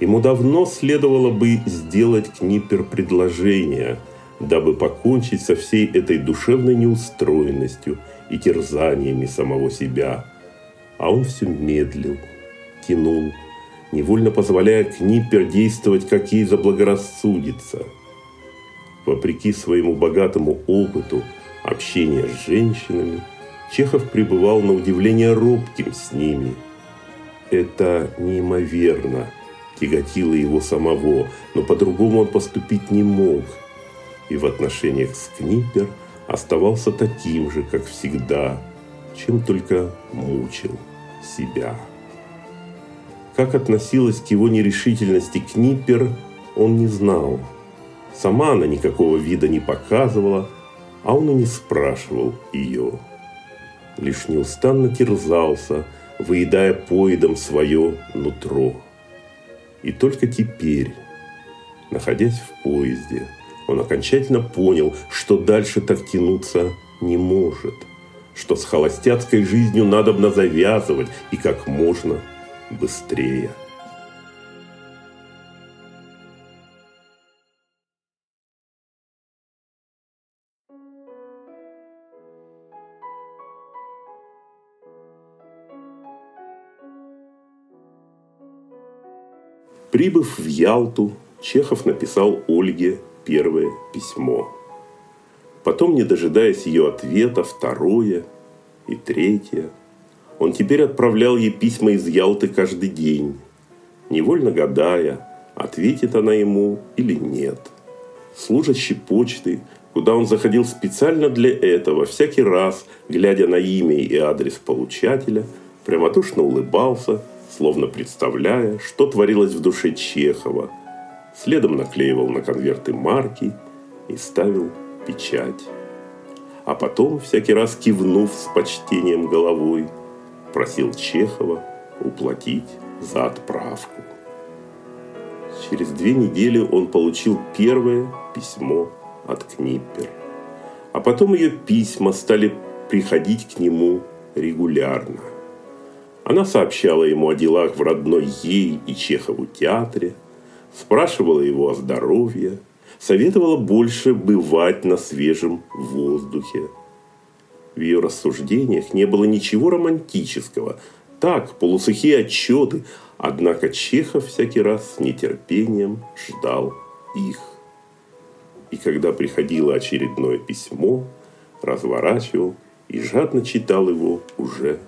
Ему 0.00 0.20
давно 0.20 0.66
следовало 0.66 1.30
бы 1.30 1.60
сделать 1.66 2.30
Книппер 2.38 2.84
предложение, 2.84 3.98
дабы 4.40 4.74
покончить 4.74 5.42
со 5.42 5.54
всей 5.54 5.86
этой 5.86 6.18
душевной 6.18 6.74
неустроенностью 6.74 7.98
и 8.30 8.38
терзаниями 8.38 9.26
самого 9.26 9.70
себя. 9.70 10.26
А 10.98 11.10
он 11.10 11.24
все 11.24 11.46
медлил, 11.46 12.16
тянул, 12.86 13.32
невольно 13.92 14.30
позволяя 14.30 14.84
Книппер 14.84 15.44
действовать, 15.44 16.08
как 16.08 16.32
ей 16.32 16.44
заблагорассудится. 16.44 17.84
Вопреки 19.06 19.52
своему 19.52 19.94
богатому 19.94 20.58
опыту 20.66 21.22
общения 21.62 22.26
с 22.26 22.46
женщинами– 22.46 23.20
Чехов 23.74 24.08
пребывал 24.08 24.60
на 24.60 24.72
удивление 24.72 25.32
робким 25.32 25.92
с 25.92 26.12
ними. 26.12 26.54
Это 27.50 28.08
неимоверно 28.18 29.32
тяготило 29.80 30.32
его 30.32 30.60
самого, 30.60 31.26
но 31.56 31.62
по-другому 31.64 32.20
он 32.20 32.28
поступить 32.28 32.92
не 32.92 33.02
мог. 33.02 33.42
И 34.28 34.36
в 34.36 34.46
отношениях 34.46 35.16
с 35.16 35.28
Книпер 35.36 35.88
оставался 36.28 36.92
таким 36.92 37.50
же, 37.50 37.64
как 37.64 37.84
всегда, 37.84 38.62
чем 39.16 39.42
только 39.42 39.90
мучил 40.12 40.78
себя. 41.36 41.74
Как 43.34 43.56
относилась 43.56 44.20
к 44.20 44.28
его 44.28 44.48
нерешительности 44.48 45.40
Книпер, 45.40 46.10
он 46.54 46.76
не 46.76 46.86
знал. 46.86 47.40
Сама 48.14 48.52
она 48.52 48.68
никакого 48.68 49.16
вида 49.16 49.48
не 49.48 49.58
показывала, 49.58 50.48
а 51.02 51.12
он 51.12 51.28
и 51.30 51.34
не 51.34 51.46
спрашивал 51.46 52.34
ее 52.52 52.92
лишь 53.98 54.28
неустанно 54.28 54.94
терзался, 54.94 55.84
выедая 56.18 56.74
поедом 56.74 57.36
свое 57.36 57.96
нутро. 58.14 58.74
И 59.82 59.92
только 59.92 60.26
теперь, 60.26 60.94
находясь 61.90 62.40
в 62.40 62.62
поезде, 62.62 63.26
он 63.66 63.80
окончательно 63.80 64.42
понял, 64.42 64.94
что 65.10 65.38
дальше 65.38 65.80
так 65.80 66.06
тянуться 66.06 66.70
не 67.00 67.16
может, 67.16 67.74
что 68.34 68.56
с 68.56 68.64
холостяцкой 68.64 69.44
жизнью 69.44 69.84
надобно 69.84 70.30
завязывать 70.30 71.08
и 71.30 71.36
как 71.36 71.66
можно 71.66 72.20
быстрее– 72.70 73.50
Прибыв 89.94 90.40
в 90.40 90.46
Ялту, 90.48 91.12
Чехов 91.40 91.86
написал 91.86 92.40
Ольге 92.48 92.98
первое 93.24 93.70
письмо. 93.92 94.52
Потом, 95.62 95.94
не 95.94 96.02
дожидаясь 96.02 96.66
ее 96.66 96.88
ответа, 96.88 97.44
второе 97.44 98.24
и 98.88 98.96
третье. 98.96 99.70
Он 100.40 100.52
теперь 100.52 100.82
отправлял 100.82 101.36
ей 101.36 101.50
письма 101.50 101.92
из 101.92 102.08
Ялты 102.08 102.48
каждый 102.48 102.88
день, 102.88 103.38
невольно 104.10 104.50
гадая, 104.50 105.28
ответит 105.54 106.16
она 106.16 106.34
ему 106.34 106.80
или 106.96 107.14
нет. 107.14 107.60
Служащий 108.36 108.94
почты, 108.94 109.60
куда 109.92 110.16
он 110.16 110.26
заходил 110.26 110.64
специально 110.64 111.28
для 111.28 111.56
этого, 111.56 112.04
всякий 112.04 112.42
раз, 112.42 112.84
глядя 113.08 113.46
на 113.46 113.58
имя 113.60 113.94
и 113.94 114.16
адрес 114.16 114.54
получателя, 114.54 115.46
прямотушно 115.84 116.42
улыбался– 116.42 117.22
словно 117.56 117.86
представляя, 117.86 118.78
что 118.78 119.06
творилось 119.06 119.52
в 119.52 119.60
душе 119.60 119.92
Чехова. 119.92 120.70
Следом 121.34 121.76
наклеивал 121.76 122.28
на 122.28 122.40
конверты 122.40 122.92
марки 122.92 123.52
и 124.08 124.16
ставил 124.16 124.70
печать. 125.06 125.62
А 126.64 126.74
потом, 126.74 127.20
всякий 127.20 127.54
раз 127.54 127.76
кивнув 127.76 128.32
с 128.32 128.48
почтением 128.54 129.28
головой, 129.28 129.88
просил 130.52 130.92
Чехова 130.94 131.62
уплатить 132.00 132.68
за 133.00 133.26
отправку. 133.26 134.02
Через 135.68 135.90
две 135.90 136.14
недели 136.14 136.58
он 136.58 136.88
получил 136.88 137.40
первое 137.56 138.08
письмо 138.34 138.90
от 139.26 139.44
Книппер. 139.44 140.10
А 140.92 141.00
потом 141.00 141.34
ее 141.34 141.50
письма 141.50 142.12
стали 142.12 142.54
приходить 142.88 143.54
к 143.54 143.60
нему 143.60 144.02
регулярно. 144.34 145.33
Она 146.24 146.46
сообщала 146.46 147.04
ему 147.04 147.28
о 147.28 147.34
делах 147.34 147.76
в 147.76 147.82
родной 147.82 148.26
ей 148.42 148.80
и 148.86 148.94
Чехову 148.94 149.44
театре, 149.46 150.14
спрашивала 150.74 151.40
его 151.40 151.70
о 151.70 151.74
здоровье, 151.74 152.58
советовала 152.98 153.58
больше 153.58 154.14
бывать 154.14 154.86
на 154.86 154.96
свежем 154.96 155.62
воздухе. 155.74 156.68
В 157.76 157.80
ее 157.80 158.00
рассуждениях 158.00 158.94
не 158.94 159.04
было 159.04 159.24
ничего 159.24 159.68
романтического. 159.68 160.80
Так, 161.20 161.58
полусухие 161.58 162.18
отчеты, 162.18 162.84
однако 163.18 163.68
Чехов 163.68 164.26
всякий 164.26 164.62
раз 164.62 164.94
с 164.94 165.00
нетерпением 165.00 166.02
ждал 166.16 166.72
их. 167.16 167.38
И 168.70 168.76
когда 168.78 169.12
приходило 169.12 169.74
очередное 169.74 170.38
письмо, 170.38 171.04
разворачивал 171.60 172.54
и 172.88 173.00
жадно 173.00 173.44
читал 173.44 173.88
его 173.88 174.22
уже 174.38 174.78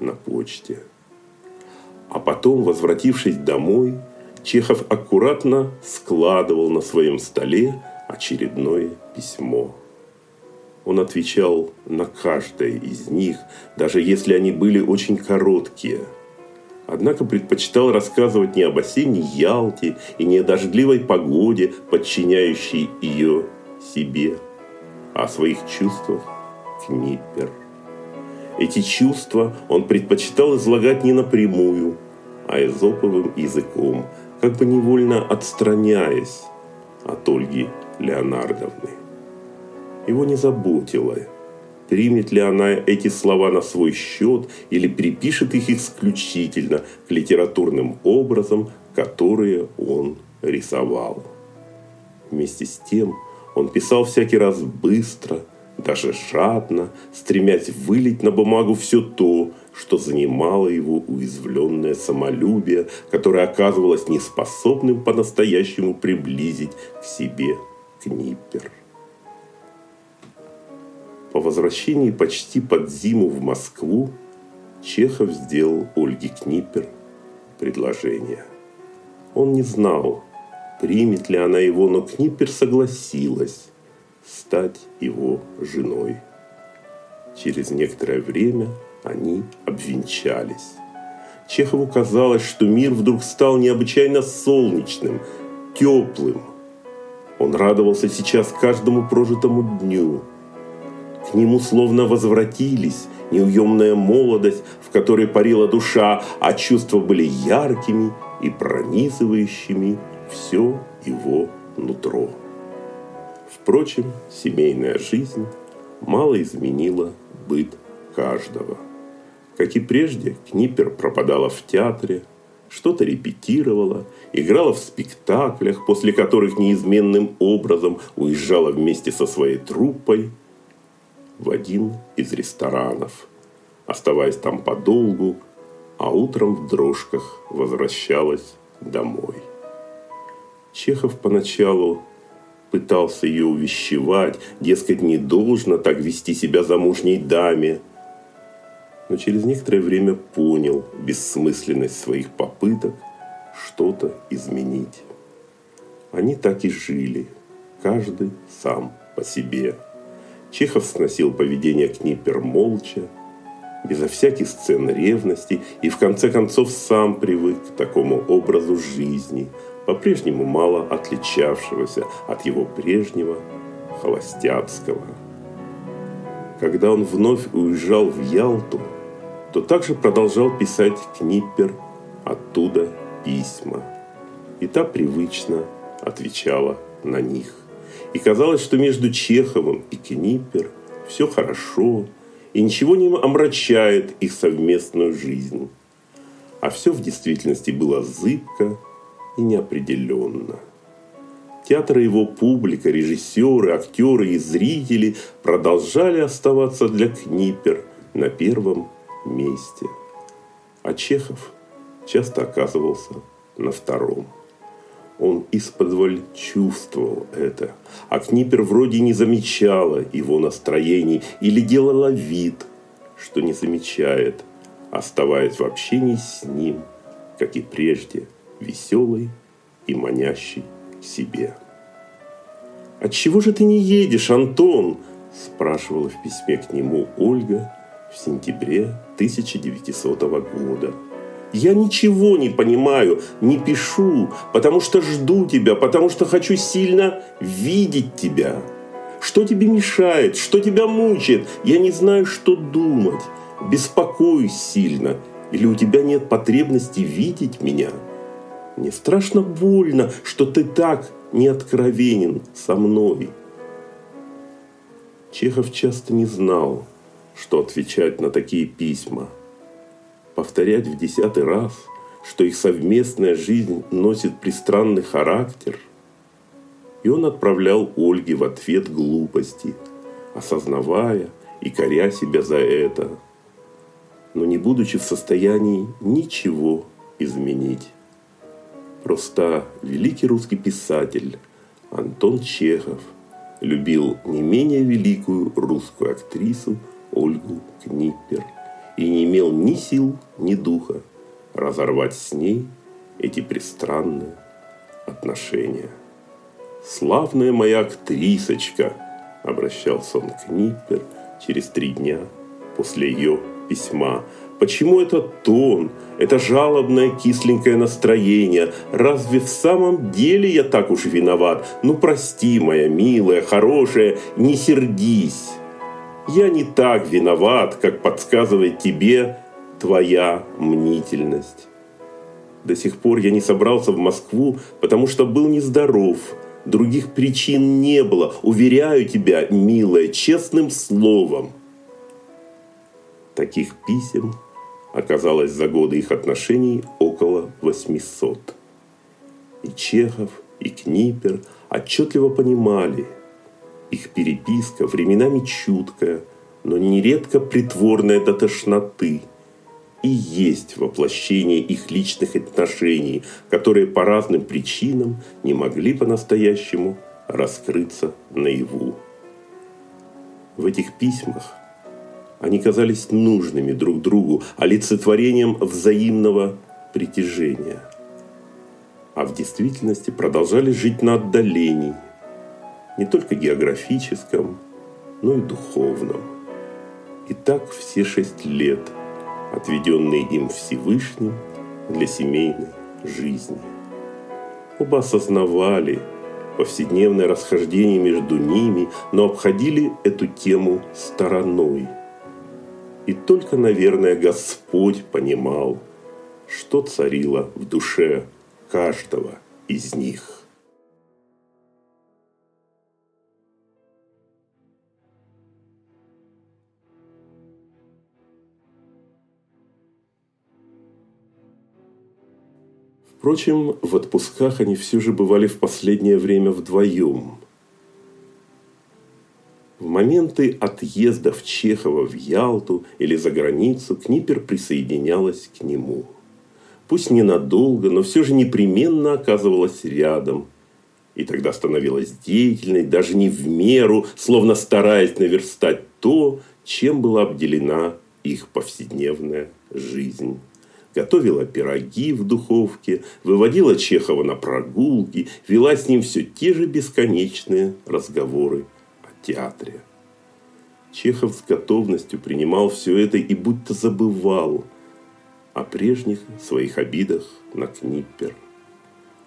на 0.00 0.12
почте. 0.12 0.78
А 2.08 2.18
потом, 2.18 2.62
возвратившись 2.62 3.36
домой, 3.36 3.94
Чехов 4.42 4.84
аккуратно 4.88 5.72
складывал 5.82 6.70
на 6.70 6.80
своем 6.80 7.18
столе 7.18 7.82
очередное 8.06 8.90
письмо. 9.16 9.74
Он 10.84 11.00
отвечал 11.00 11.72
на 11.84 12.04
каждое 12.04 12.78
из 12.78 13.08
них, 13.08 13.38
даже 13.76 14.00
если 14.00 14.34
они 14.34 14.52
были 14.52 14.78
очень 14.78 15.16
короткие. 15.16 16.00
однако 16.86 17.24
предпочитал 17.24 17.90
рассказывать 17.90 18.54
не 18.54 18.62
об 18.62 18.78
осенней 18.78 19.26
Ялте 19.34 19.96
и 20.18 20.24
не 20.24 20.38
о 20.38 20.44
дождливой 20.44 21.00
погоде, 21.00 21.74
подчиняющей 21.90 22.88
ее 23.02 23.46
себе, 23.92 24.38
а 25.12 25.24
о 25.24 25.28
своих 25.28 25.58
чувствах 25.66 26.22
Книппер. 26.86 27.50
Эти 28.58 28.80
чувства 28.80 29.54
он 29.68 29.84
предпочитал 29.84 30.56
излагать 30.56 31.04
не 31.04 31.12
напрямую, 31.12 31.98
а 32.48 32.64
эзоповым 32.64 33.32
языком, 33.36 34.06
как 34.40 34.56
бы 34.56 34.64
невольно 34.64 35.26
отстраняясь 35.26 36.42
от 37.04 37.28
Ольги 37.28 37.68
Леонардовны. 37.98 38.90
Его 40.06 40.24
не 40.24 40.36
заботило, 40.36 41.18
примет 41.88 42.32
ли 42.32 42.40
она 42.40 42.70
эти 42.70 43.08
слова 43.08 43.50
на 43.50 43.60
свой 43.60 43.92
счет 43.92 44.48
или 44.70 44.88
припишет 44.88 45.54
их 45.54 45.68
исключительно 45.68 46.82
к 47.08 47.10
литературным 47.10 47.98
образам, 48.04 48.70
которые 48.94 49.68
он 49.76 50.16
рисовал. 50.42 51.24
Вместе 52.30 52.64
с 52.64 52.80
тем 52.90 53.14
он 53.54 53.68
писал 53.68 54.04
всякий 54.04 54.38
раз 54.38 54.60
быстро, 54.60 55.40
даже 55.78 56.12
жадно, 56.12 56.90
стремясь 57.12 57.68
вылить 57.68 58.22
на 58.22 58.30
бумагу 58.30 58.74
все 58.74 59.00
то, 59.00 59.52
что 59.74 59.98
занимало 59.98 60.68
его 60.68 61.02
уязвленное 61.06 61.94
самолюбие, 61.94 62.88
которое 63.10 63.44
оказывалось 63.44 64.08
неспособным 64.08 65.04
по-настоящему 65.04 65.94
приблизить 65.94 66.72
к 67.00 67.04
себе 67.04 67.56
Книппер. 68.02 68.70
По 71.32 71.40
возвращении 71.40 72.10
почти 72.10 72.60
под 72.60 72.90
зиму 72.90 73.28
в 73.28 73.42
Москву 73.42 74.10
Чехов 74.82 75.30
сделал 75.30 75.86
Ольге 75.94 76.28
Книппер 76.28 76.88
предложение. 77.58 78.44
Он 79.34 79.52
не 79.52 79.62
знал, 79.62 80.24
примет 80.80 81.28
ли 81.28 81.36
она 81.36 81.58
его, 81.58 81.88
но 81.88 82.00
Книппер 82.00 82.48
согласилась 82.48 83.66
стать 84.26 84.80
его 85.00 85.40
женой. 85.60 86.16
Через 87.36 87.70
некоторое 87.70 88.20
время 88.20 88.68
они 89.04 89.44
обвенчались. 89.66 90.74
Чехову 91.48 91.86
казалось, 91.86 92.42
что 92.42 92.66
мир 92.66 92.92
вдруг 92.92 93.22
стал 93.22 93.56
необычайно 93.56 94.22
солнечным, 94.22 95.20
теплым. 95.78 96.40
Он 97.38 97.54
радовался 97.54 98.08
сейчас 98.08 98.52
каждому 98.60 99.08
прожитому 99.08 99.78
дню. 99.78 100.22
К 101.30 101.34
нему 101.34 101.60
словно 101.60 102.06
возвратились 102.06 103.06
неуемная 103.30 103.94
молодость, 103.94 104.64
в 104.80 104.90
которой 104.90 105.28
парила 105.28 105.68
душа, 105.68 106.22
а 106.40 106.52
чувства 106.54 106.98
были 106.98 107.24
яркими 107.24 108.12
и 108.42 108.50
пронизывающими 108.50 109.98
все 110.30 110.80
его 111.04 111.48
нутро. 111.76 112.30
Впрочем, 113.66 114.12
семейная 114.30 114.96
жизнь 114.96 115.44
мало 116.00 116.40
изменила 116.40 117.12
быт 117.48 117.76
каждого. 118.14 118.78
Как 119.56 119.74
и 119.74 119.80
прежде, 119.80 120.36
Книпер 120.48 120.90
пропадала 120.90 121.48
в 121.48 121.66
театре, 121.66 122.22
что-то 122.68 123.02
репетировала, 123.02 124.06
играла 124.32 124.72
в 124.72 124.78
спектаклях, 124.78 125.84
после 125.84 126.12
которых 126.12 126.60
неизменным 126.60 127.34
образом 127.40 127.98
уезжала 128.14 128.70
вместе 128.70 129.10
со 129.10 129.26
своей 129.26 129.58
труппой 129.58 130.30
в 131.40 131.50
один 131.50 131.94
из 132.16 132.32
ресторанов, 132.32 133.26
оставаясь 133.84 134.36
там 134.36 134.60
подолгу, 134.60 135.38
а 135.98 136.10
утром 136.10 136.54
в 136.54 136.68
дрожках 136.68 137.40
возвращалась 137.50 138.54
домой. 138.80 139.34
Чехов 140.72 141.18
поначалу 141.18 142.04
пытался 142.70 143.26
ее 143.26 143.46
увещевать, 143.46 144.38
дескать, 144.60 145.02
не 145.02 145.18
должно 145.18 145.78
так 145.78 145.98
вести 145.98 146.34
себя 146.34 146.62
замужней 146.62 147.18
даме– 147.18 147.80
но 149.08 149.16
через 149.16 149.44
некоторое 149.44 149.80
время 149.80 150.14
понял 150.14 150.84
бессмысленность 150.98 151.98
своих 151.98 152.30
попыток 152.30 152.94
что-то 153.66 154.14
изменить. 154.30 155.02
Они 156.12 156.34
так 156.34 156.64
и 156.64 156.70
жили, 156.70 157.26
каждый 157.82 158.30
сам 158.62 158.92
по 159.14 159.24
себе. 159.24 159.76
Чехов 160.50 160.84
сносил 160.84 161.32
поведение 161.32 161.88
Книпер 161.88 162.40
молча, 162.40 163.02
безо 163.88 164.08
всяких 164.08 164.48
сцен 164.48 164.88
ревности 164.88 165.60
и 165.82 165.88
в 165.88 165.98
конце 165.98 166.30
концов 166.30 166.70
сам 166.70 167.20
привык 167.20 167.68
к 167.68 167.76
такому 167.76 168.16
образу 168.28 168.76
жизни, 168.76 169.48
по-прежнему 169.86 170.44
мало 170.44 170.86
отличавшегося 170.88 172.04
от 172.28 172.44
его 172.44 172.64
прежнего 172.64 173.36
холостяцкого. 174.02 175.06
Когда 176.60 176.90
он 176.90 177.04
вновь 177.04 177.46
уезжал 177.52 178.06
в 178.06 178.20
Ялту– 178.22 178.80
то 179.56 179.62
также 179.62 179.94
продолжал 179.94 180.50
писать 180.50 180.98
Книппер 181.18 181.72
оттуда 182.24 182.92
письма. 183.24 183.82
И 184.60 184.66
та 184.66 184.84
привычно 184.84 185.64
отвечала 186.02 186.76
на 187.02 187.22
них. 187.22 187.54
И 188.12 188.18
казалось, 188.18 188.62
что 188.62 188.76
между 188.76 189.10
Чеховым 189.10 189.82
и 189.90 189.96
Книппер 189.96 190.70
все 191.08 191.26
хорошо, 191.26 192.04
и 192.52 192.60
ничего 192.60 192.96
не 192.96 193.06
омрачает 193.06 194.14
их 194.20 194.32
совместную 194.32 195.14
жизнь. 195.14 195.70
А 196.60 196.68
все 196.68 196.92
в 196.92 197.00
действительности 197.00 197.70
было 197.70 198.02
зыбко 198.02 198.76
и 199.36 199.42
неопределенно. 199.42 200.58
Театр 201.68 201.98
и 201.98 202.04
его 202.04 202.26
публика, 202.26 202.90
режиссеры, 202.90 203.72
актеры 203.72 204.28
и 204.28 204.38
зрители 204.38 205.16
продолжали 205.42 206.20
оставаться 206.20 206.88
для 206.88 207.08
Книпер 207.08 207.84
на 208.14 208.28
первом 208.28 208.88
месте. 209.24 209.86
А 210.82 210.94
Чехов 210.94 211.52
часто 212.06 212.42
оказывался 212.42 213.14
на 213.56 213.72
втором. 213.72 214.26
Он 215.18 215.44
исподволь 215.50 216.22
чувствовал 216.34 217.26
это, 217.34 217.72
а 218.10 218.20
Книпер 218.20 218.62
вроде 218.62 219.00
не 219.00 219.12
замечала 219.12 220.04
его 220.12 220.38
настроений 220.38 221.22
или 221.40 221.60
делала 221.60 222.12
вид, 222.12 222.66
что 223.16 223.40
не 223.40 223.54
замечает, 223.54 224.44
оставаясь 224.90 225.58
в 225.58 225.64
общении 225.64 226.16
с 226.16 226.44
ним, 226.44 226.82
как 227.38 227.56
и 227.56 227.62
прежде, 227.62 228.28
веселой 228.60 229.30
и 229.86 229.94
манящей 229.94 230.64
к 231.00 231.04
себе. 231.04 231.56
«Отчего 233.00 233.40
же 233.40 233.52
ты 233.52 233.64
не 233.64 233.78
едешь, 233.78 234.30
Антон?»– 234.30 234.98
спрашивала 235.34 236.08
в 236.08 236.22
письме 236.22 236.56
к 236.56 236.72
нему 236.72 237.08
Ольга 237.18 237.72
в 238.12 238.18
сентябре 238.18 238.94
1900 239.16 240.20
года. 240.22 240.94
Я 241.52 241.74
ничего 241.74 242.36
не 242.36 242.50
понимаю, 242.50 243.22
не 243.40 243.58
пишу, 243.58 244.28
потому 244.52 244.80
что 244.80 245.00
жду 245.00 245.46
тебя, 245.46 245.74
потому 245.74 246.10
что 246.10 246.24
хочу 246.24 246.56
сильно 246.56 247.22
видеть 247.40 248.16
тебя. 248.16 248.60
Что 249.20 249.44
тебе 249.44 249.66
мешает, 249.66 250.36
что 250.36 250.60
тебя 250.60 250.86
мучает? 250.86 251.48
Я 251.64 251.78
не 251.78 251.90
знаю, 251.90 252.26
что 252.26 252.56
думать. 252.56 253.22
Беспокоюсь 253.70 254.52
сильно. 254.52 255.16
Или 255.52 255.64
у 255.66 255.74
тебя 255.74 256.02
нет 256.02 256.28
потребности 256.28 257.00
видеть 257.00 257.62
меня? 257.62 257.90
Мне 258.76 258.92
страшно 258.92 259.40
больно, 259.40 260.12
что 260.22 260.44
ты 260.44 260.62
так 260.62 261.10
не 261.32 261.48
откровенен 261.48 262.42
со 262.54 262.76
мной. 262.76 263.30
Чехов 265.32 265.72
часто 265.72 266.12
не 266.12 266.26
знал, 266.26 266.86
что 267.34 267.60
отвечать 267.60 268.20
на 268.20 268.30
такие 268.30 268.66
письма. 268.66 269.28
Повторять 270.34 270.86
в 270.86 270.96
десятый 270.98 271.44
раз, 271.44 271.72
что 272.22 272.44
их 272.44 272.56
совместная 272.56 273.34
жизнь 273.34 273.84
носит 273.90 274.40
пристранный 274.40 275.02
характер. 275.02 275.78
И 277.02 277.08
он 277.08 277.24
отправлял 277.24 277.90
Ольге 277.96 278.34
в 278.34 278.44
ответ 278.44 278.92
глупости, 278.92 279.74
осознавая 280.34 281.30
и 281.60 281.70
коря 281.70 282.10
себя 282.10 282.42
за 282.42 282.56
это, 282.56 283.10
но 284.34 284.44
не 284.44 284.58
будучи 284.58 284.98
в 284.98 285.02
состоянии 285.02 285.86
ничего 286.00 286.84
изменить. 287.18 287.88
Просто 289.06 289.64
великий 289.84 290.26
русский 290.26 290.56
писатель 290.56 291.38
Антон 291.92 292.40
Чехов 292.40 292.98
любил 293.60 294.16
не 294.24 294.42
менее 294.42 294.82
великую 294.82 295.52
русскую 295.54 296.10
актрису 296.10 296.76
Ольгу 297.12 297.60
Книппер 297.84 298.42
и 298.96 299.08
не 299.08 299.22
имел 299.22 299.52
ни 299.52 299.74
сил, 299.74 300.16
ни 300.38 300.56
духа 300.56 301.02
разорвать 301.54 302.14
с 302.14 302.32
ней 302.32 302.66
эти 303.20 303.42
пристранные 303.42 304.34
отношения. 305.06 305.88
«Славная 306.84 307.52
моя 307.52 307.82
актрисочка!»– 307.82 308.92
обращался 309.44 310.18
он 310.18 310.30
к 310.30 310.48
Ниппер 310.50 311.00
через 311.46 311.68
три 311.68 311.92
дня 311.92 312.18
после 312.76 313.12
ее 313.12 313.38
письма, 313.68 314.24
Почему 314.58 315.00
этот 315.00 315.42
тон, 315.42 315.90
это 316.18 316.38
жалобное 316.38 317.10
кисленькое 317.10 317.76
настроение? 317.76 318.72
Разве 318.90 319.40
в 319.40 319.48
самом 319.48 320.10
деле 320.10 320.48
я 320.48 320.62
так 320.64 320.90
уж 320.90 321.04
виноват? 321.04 321.66
Ну 321.82 321.94
прости, 321.94 322.58
моя 322.58 322.88
милая, 322.88 323.42
хорошая, 323.42 324.18
не 324.36 324.56
сердись. 324.56 325.50
Я 326.28 326.48
не 326.48 326.64
так 326.64 327.08
виноват, 327.08 327.76
как 327.76 328.00
подсказывает 328.00 328.78
тебе 328.78 329.38
твоя 329.78 330.42
мнительность. 330.58 331.68
До 332.64 332.74
сих 332.74 332.96
пор 332.96 333.18
я 333.18 333.30
не 333.30 333.42
собрался 333.42 333.92
в 333.92 333.98
Москву, 333.98 334.56
потому 334.80 335.06
что 335.06 335.26
был 335.26 335.48
нездоров. 335.48 336.16
Других 336.64 337.12
причин 337.12 337.80
не 337.80 338.02
было, 338.02 338.34
уверяю 338.42 339.06
тебя, 339.06 339.46
милая, 339.50 340.08
честным 340.08 340.70
словом. 340.70 341.52
Таких 343.36 343.74
писем 343.86 344.32
оказалось 344.96 345.52
за 345.52 345.68
годы 345.68 345.98
их 345.98 346.10
отношений 346.10 346.82
около 346.98 347.50
800. 347.60 348.54
И 349.62 349.68
Чехов, 349.74 350.30
и 350.60 350.70
Книпер 350.70 351.40
отчетливо 351.70 352.28
понимали, 352.28 353.06
их 353.90 354.10
переписка 354.10 354.86
временами 354.86 355.44
чуткая, 355.44 356.20
но 356.64 356.78
нередко 356.78 357.40
притворная 357.40 358.24
до 358.24 358.32
тошноты– 358.32 359.22
и 360.02 360.08
есть 360.08 360.76
воплощение 360.76 361.58
их 361.58 361.90
личных 361.90 362.36
отношений, 362.36 363.22
которые 363.50 363.88
по 363.88 364.04
разным 364.04 364.42
причинам 364.42 365.16
не 365.42 365.52
могли 365.52 365.94
по-настоящему 365.94 366.96
раскрыться 367.26 368.14
наяву. 368.30 368.94
В 370.56 370.64
этих 370.64 370.96
письмах 370.98 371.52
они 372.40 372.58
казались 372.58 373.10
нужными 373.10 373.72
друг 373.72 374.02
другу, 374.02 374.42
олицетворением 374.56 375.54
взаимного 375.54 376.56
притяжения. 376.92 377.80
А 379.14 379.24
в 379.24 379.34
действительности 379.34 380.10
продолжали 380.10 380.70
жить 380.70 381.02
на 381.02 381.14
отдалении, 381.14 381.94
не 382.98 383.06
только 383.06 383.34
географическом, 383.34 384.58
но 385.22 385.34
и 385.34 385.40
духовном. 385.40 386.20
И 387.28 387.34
так 387.34 387.70
все 387.70 388.04
шесть 388.04 388.44
лет, 388.44 388.80
отведенные 389.54 390.26
им 390.28 390.48
Всевышним 390.48 391.32
для 391.88 392.06
семейной 392.06 392.68
жизни. 393.04 393.58
Оба 394.78 394.98
осознавали 394.98 396.00
повседневное 396.58 397.26
расхождение 397.26 397.98
между 397.98 398.36
ними, 398.36 398.88
но 399.12 399.26
обходили 399.26 399.92
эту 400.04 400.26
тему 400.26 400.82
стороной– 400.94 401.88
и 403.06 403.12
только, 403.14 403.56
наверное, 403.56 404.16
Господь 404.16 405.04
понимал, 405.04 405.78
что 406.48 406.82
царило 406.82 407.50
в 407.54 407.64
душе 407.64 408.26
каждого 408.70 409.38
из 409.68 409.94
них. 409.94 410.42
Впрочем, 423.18 423.76
в 423.82 423.96
отпусках 423.96 424.60
они 424.60 424.76
все 424.76 425.00
же 425.00 425.12
бывали 425.12 425.46
в 425.46 425.58
последнее 425.58 426.18
время 426.18 426.50
вдвоем– 426.50 427.38
в 429.78 429.86
моменты 429.86 430.56
отъездов 430.60 431.44
Чехова 431.44 432.06
в 432.06 432.14
Ялту 432.14 432.84
или 432.98 433.16
за 433.16 433.30
границу 433.30 433.96
Книпер 433.96 434.40
присоединялась 434.40 435.50
к 435.58 435.62
нему. 435.62 436.06
Пусть 436.88 437.10
ненадолго, 437.10 437.90
но 437.90 438.02
все 438.02 438.22
же 438.22 438.32
непременно 438.32 439.14
оказывалась 439.14 439.84
рядом. 439.84 440.46
И 441.14 441.24
тогда 441.24 441.52
становилась 441.52 442.12
деятельной, 442.24 442.84
даже 442.84 443.16
не 443.16 443.28
в 443.28 443.46
меру, 443.46 444.06
словно 444.16 444.54
стараясь 444.54 445.18
наверстать 445.18 445.82
то, 446.00 446.40
чем 446.64 447.00
была 447.00 447.22
обделена 447.22 447.94
их 448.22 448.48
повседневная 448.48 449.48
жизнь 449.70 450.38
готовила 450.94 451.44
пироги 451.44 452.14
в 452.14 452.24
духовке, 452.24 453.04
выводила 453.22 453.76
Чехова 453.76 454.22
на 454.24 454.34
прогулки, 454.34 455.28
вела 455.46 455.76
с 455.76 455.88
ним 455.88 456.00
все 456.00 456.22
те 456.24 456.54
же 456.54 456.64
бесконечные 456.64 457.74
разговоры 457.84 458.64
театре. 459.26 459.80
Чехов 460.92 461.34
с 461.34 461.42
готовностью 461.42 462.18
принимал 462.18 462.68
все 462.68 462.96
это 462.96 463.18
и 463.18 463.34
будто 463.34 463.74
забывал 463.74 464.64
о 465.52 465.64
прежних 465.64 466.20
своих 466.40 466.78
обидах 466.78 467.24
на 467.52 467.66
Книппер. 467.66 468.34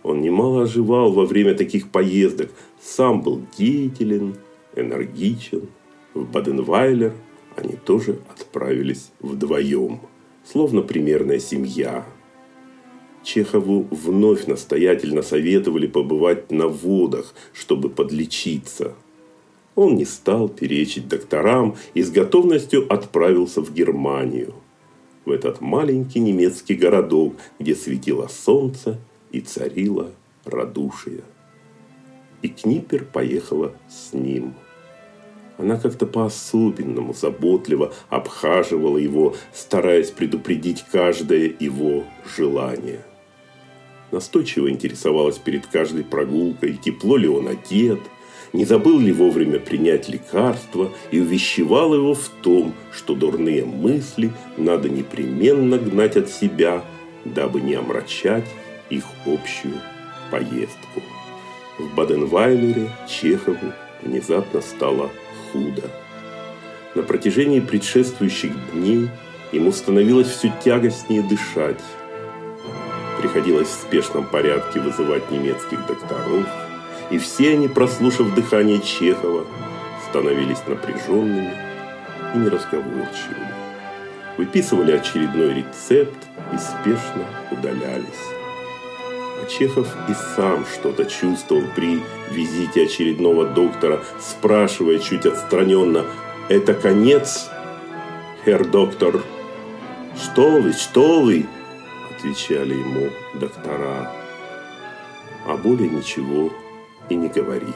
Он 0.01 0.21
немало 0.21 0.63
оживал 0.63 1.11
во 1.11 1.25
время 1.25 1.53
таких 1.53 1.89
поездок, 1.89 2.51
сам 2.81 3.21
был 3.21 3.41
деятелен, 3.57 4.35
энергичен. 4.75 5.67
В 6.13 6.25
Баденвайлер 6.31 7.13
они 7.55 7.75
тоже 7.75 8.19
отправились 8.31 9.11
вдвоем, 9.19 9.99
словно 10.45 10.81
примерная 10.81 11.39
семья. 11.39 12.05
Чехову 13.21 13.85
вновь 13.91 14.47
настоятельно 14.47 15.21
советовали 15.21 15.87
побывать 15.87 16.51
на 16.51 16.67
водах, 16.67 17.35
чтобы 17.53 17.89
подлечиться– 17.89 18.95
он 19.79 19.95
не 19.95 20.03
стал 20.03 20.49
перечить 20.49 21.07
докторам 21.07 21.77
и 21.93 22.03
с 22.03 22.11
готовностью 22.11 22.85
отправился 22.91 23.61
в 23.61 23.73
Германию. 23.73 24.53
В 25.23 25.31
этот 25.31 25.61
маленький 25.61 26.19
немецкий 26.19 26.75
городок, 26.75 27.35
где 27.59 27.75
светило 27.75 28.27
солнце 28.27 28.99
и 29.31 29.39
царило 29.39 30.11
радушие. 30.43 31.21
И 32.41 32.49
Книпер 32.49 33.05
поехала 33.05 33.71
с 33.87 34.11
ним. 34.11 34.53
Она 35.57 35.77
как-то 35.77 36.05
по-особенному 36.05 37.13
заботливо 37.13 37.93
обхаживала 38.09 38.97
его, 38.97 39.33
стараясь 39.53 40.11
предупредить 40.11 40.83
каждое 40.91 41.55
его 41.57 42.03
желание. 42.35 42.99
Настойчиво 44.11 44.69
интересовалась 44.69 45.37
перед 45.37 45.67
каждой 45.67 46.03
прогулкой, 46.03 46.77
тепло 46.83 47.15
ли 47.15 47.29
он 47.29 47.47
одет– 47.47 48.01
не 48.53 48.65
забыл 48.65 48.99
ли 48.99 49.11
вовремя 49.11 49.59
принять 49.59 50.09
лекарство 50.09 50.91
и 51.11 51.19
увещевал 51.19 51.93
его 51.93 52.13
в 52.13 52.29
том, 52.41 52.73
что 52.91 53.15
дурные 53.15 53.63
мысли 53.65 54.31
надо 54.57 54.89
непременно 54.89 55.77
гнать 55.77 56.17
от 56.17 56.29
себя, 56.29 56.83
дабы 57.25 57.61
не 57.61 57.75
омрачать 57.75 58.47
их 58.89 59.03
общую 59.25 59.75
поездку. 60.31 61.01
В 61.77 61.95
Баденвайлере 61.95 62.89
Чехову 63.07 63.73
внезапно 64.01 64.61
стало 64.61 65.11
худо. 65.51 65.83
На 66.95 67.03
протяжении 67.03 67.59
предшествующих 67.59 68.51
дней 68.73 69.09
ему 69.51 69.71
становилось 69.71 70.27
все 70.27 70.51
тягостнее 70.63 71.21
дышать. 71.21 71.81
Приходилось 73.21 73.67
в 73.67 73.81
спешном 73.81 74.25
порядке 74.25 74.79
вызывать 74.79 75.29
немецких 75.29 75.85
докторов– 75.85 76.47
и 77.09 77.17
все 77.17 77.53
они, 77.53 77.67
прослушав 77.67 78.33
дыхание 78.35 78.79
Чехова, 78.79 79.45
становились 80.09 80.65
напряженными 80.67 81.53
и 82.33 82.37
неразговорчивыми. 82.37 83.53
Выписывали 84.37 84.93
очередной 84.93 85.53
рецепт 85.53 86.17
и 86.53 86.57
спешно 86.57 87.25
удалялись. 87.51 88.05
А 89.41 89.45
Чехов 89.49 89.87
и 90.07 90.13
сам 90.35 90.65
что-то 90.65 91.05
чувствовал 91.05 91.63
при 91.75 92.01
визите 92.31 92.83
очередного 92.83 93.45
доктора, 93.45 94.01
спрашивая 94.19 94.99
чуть 94.99 95.25
отстраненно 95.25 96.05
«Это 96.47 96.73
конец, 96.73 97.49
хер 98.45 98.65
доктор?» 98.65 99.21
«Что 100.15 100.49
вы, 100.61 100.73
что 100.73 101.21
вы?»– 101.21 101.45
отвечали 102.11 102.73
ему 102.73 103.09
доктора. 103.33 104.11
А 105.47 105.55
более 105.55 105.89
ничего 105.89 106.51
и 107.09 107.15
не 107.15 107.27
говорили. 107.27 107.73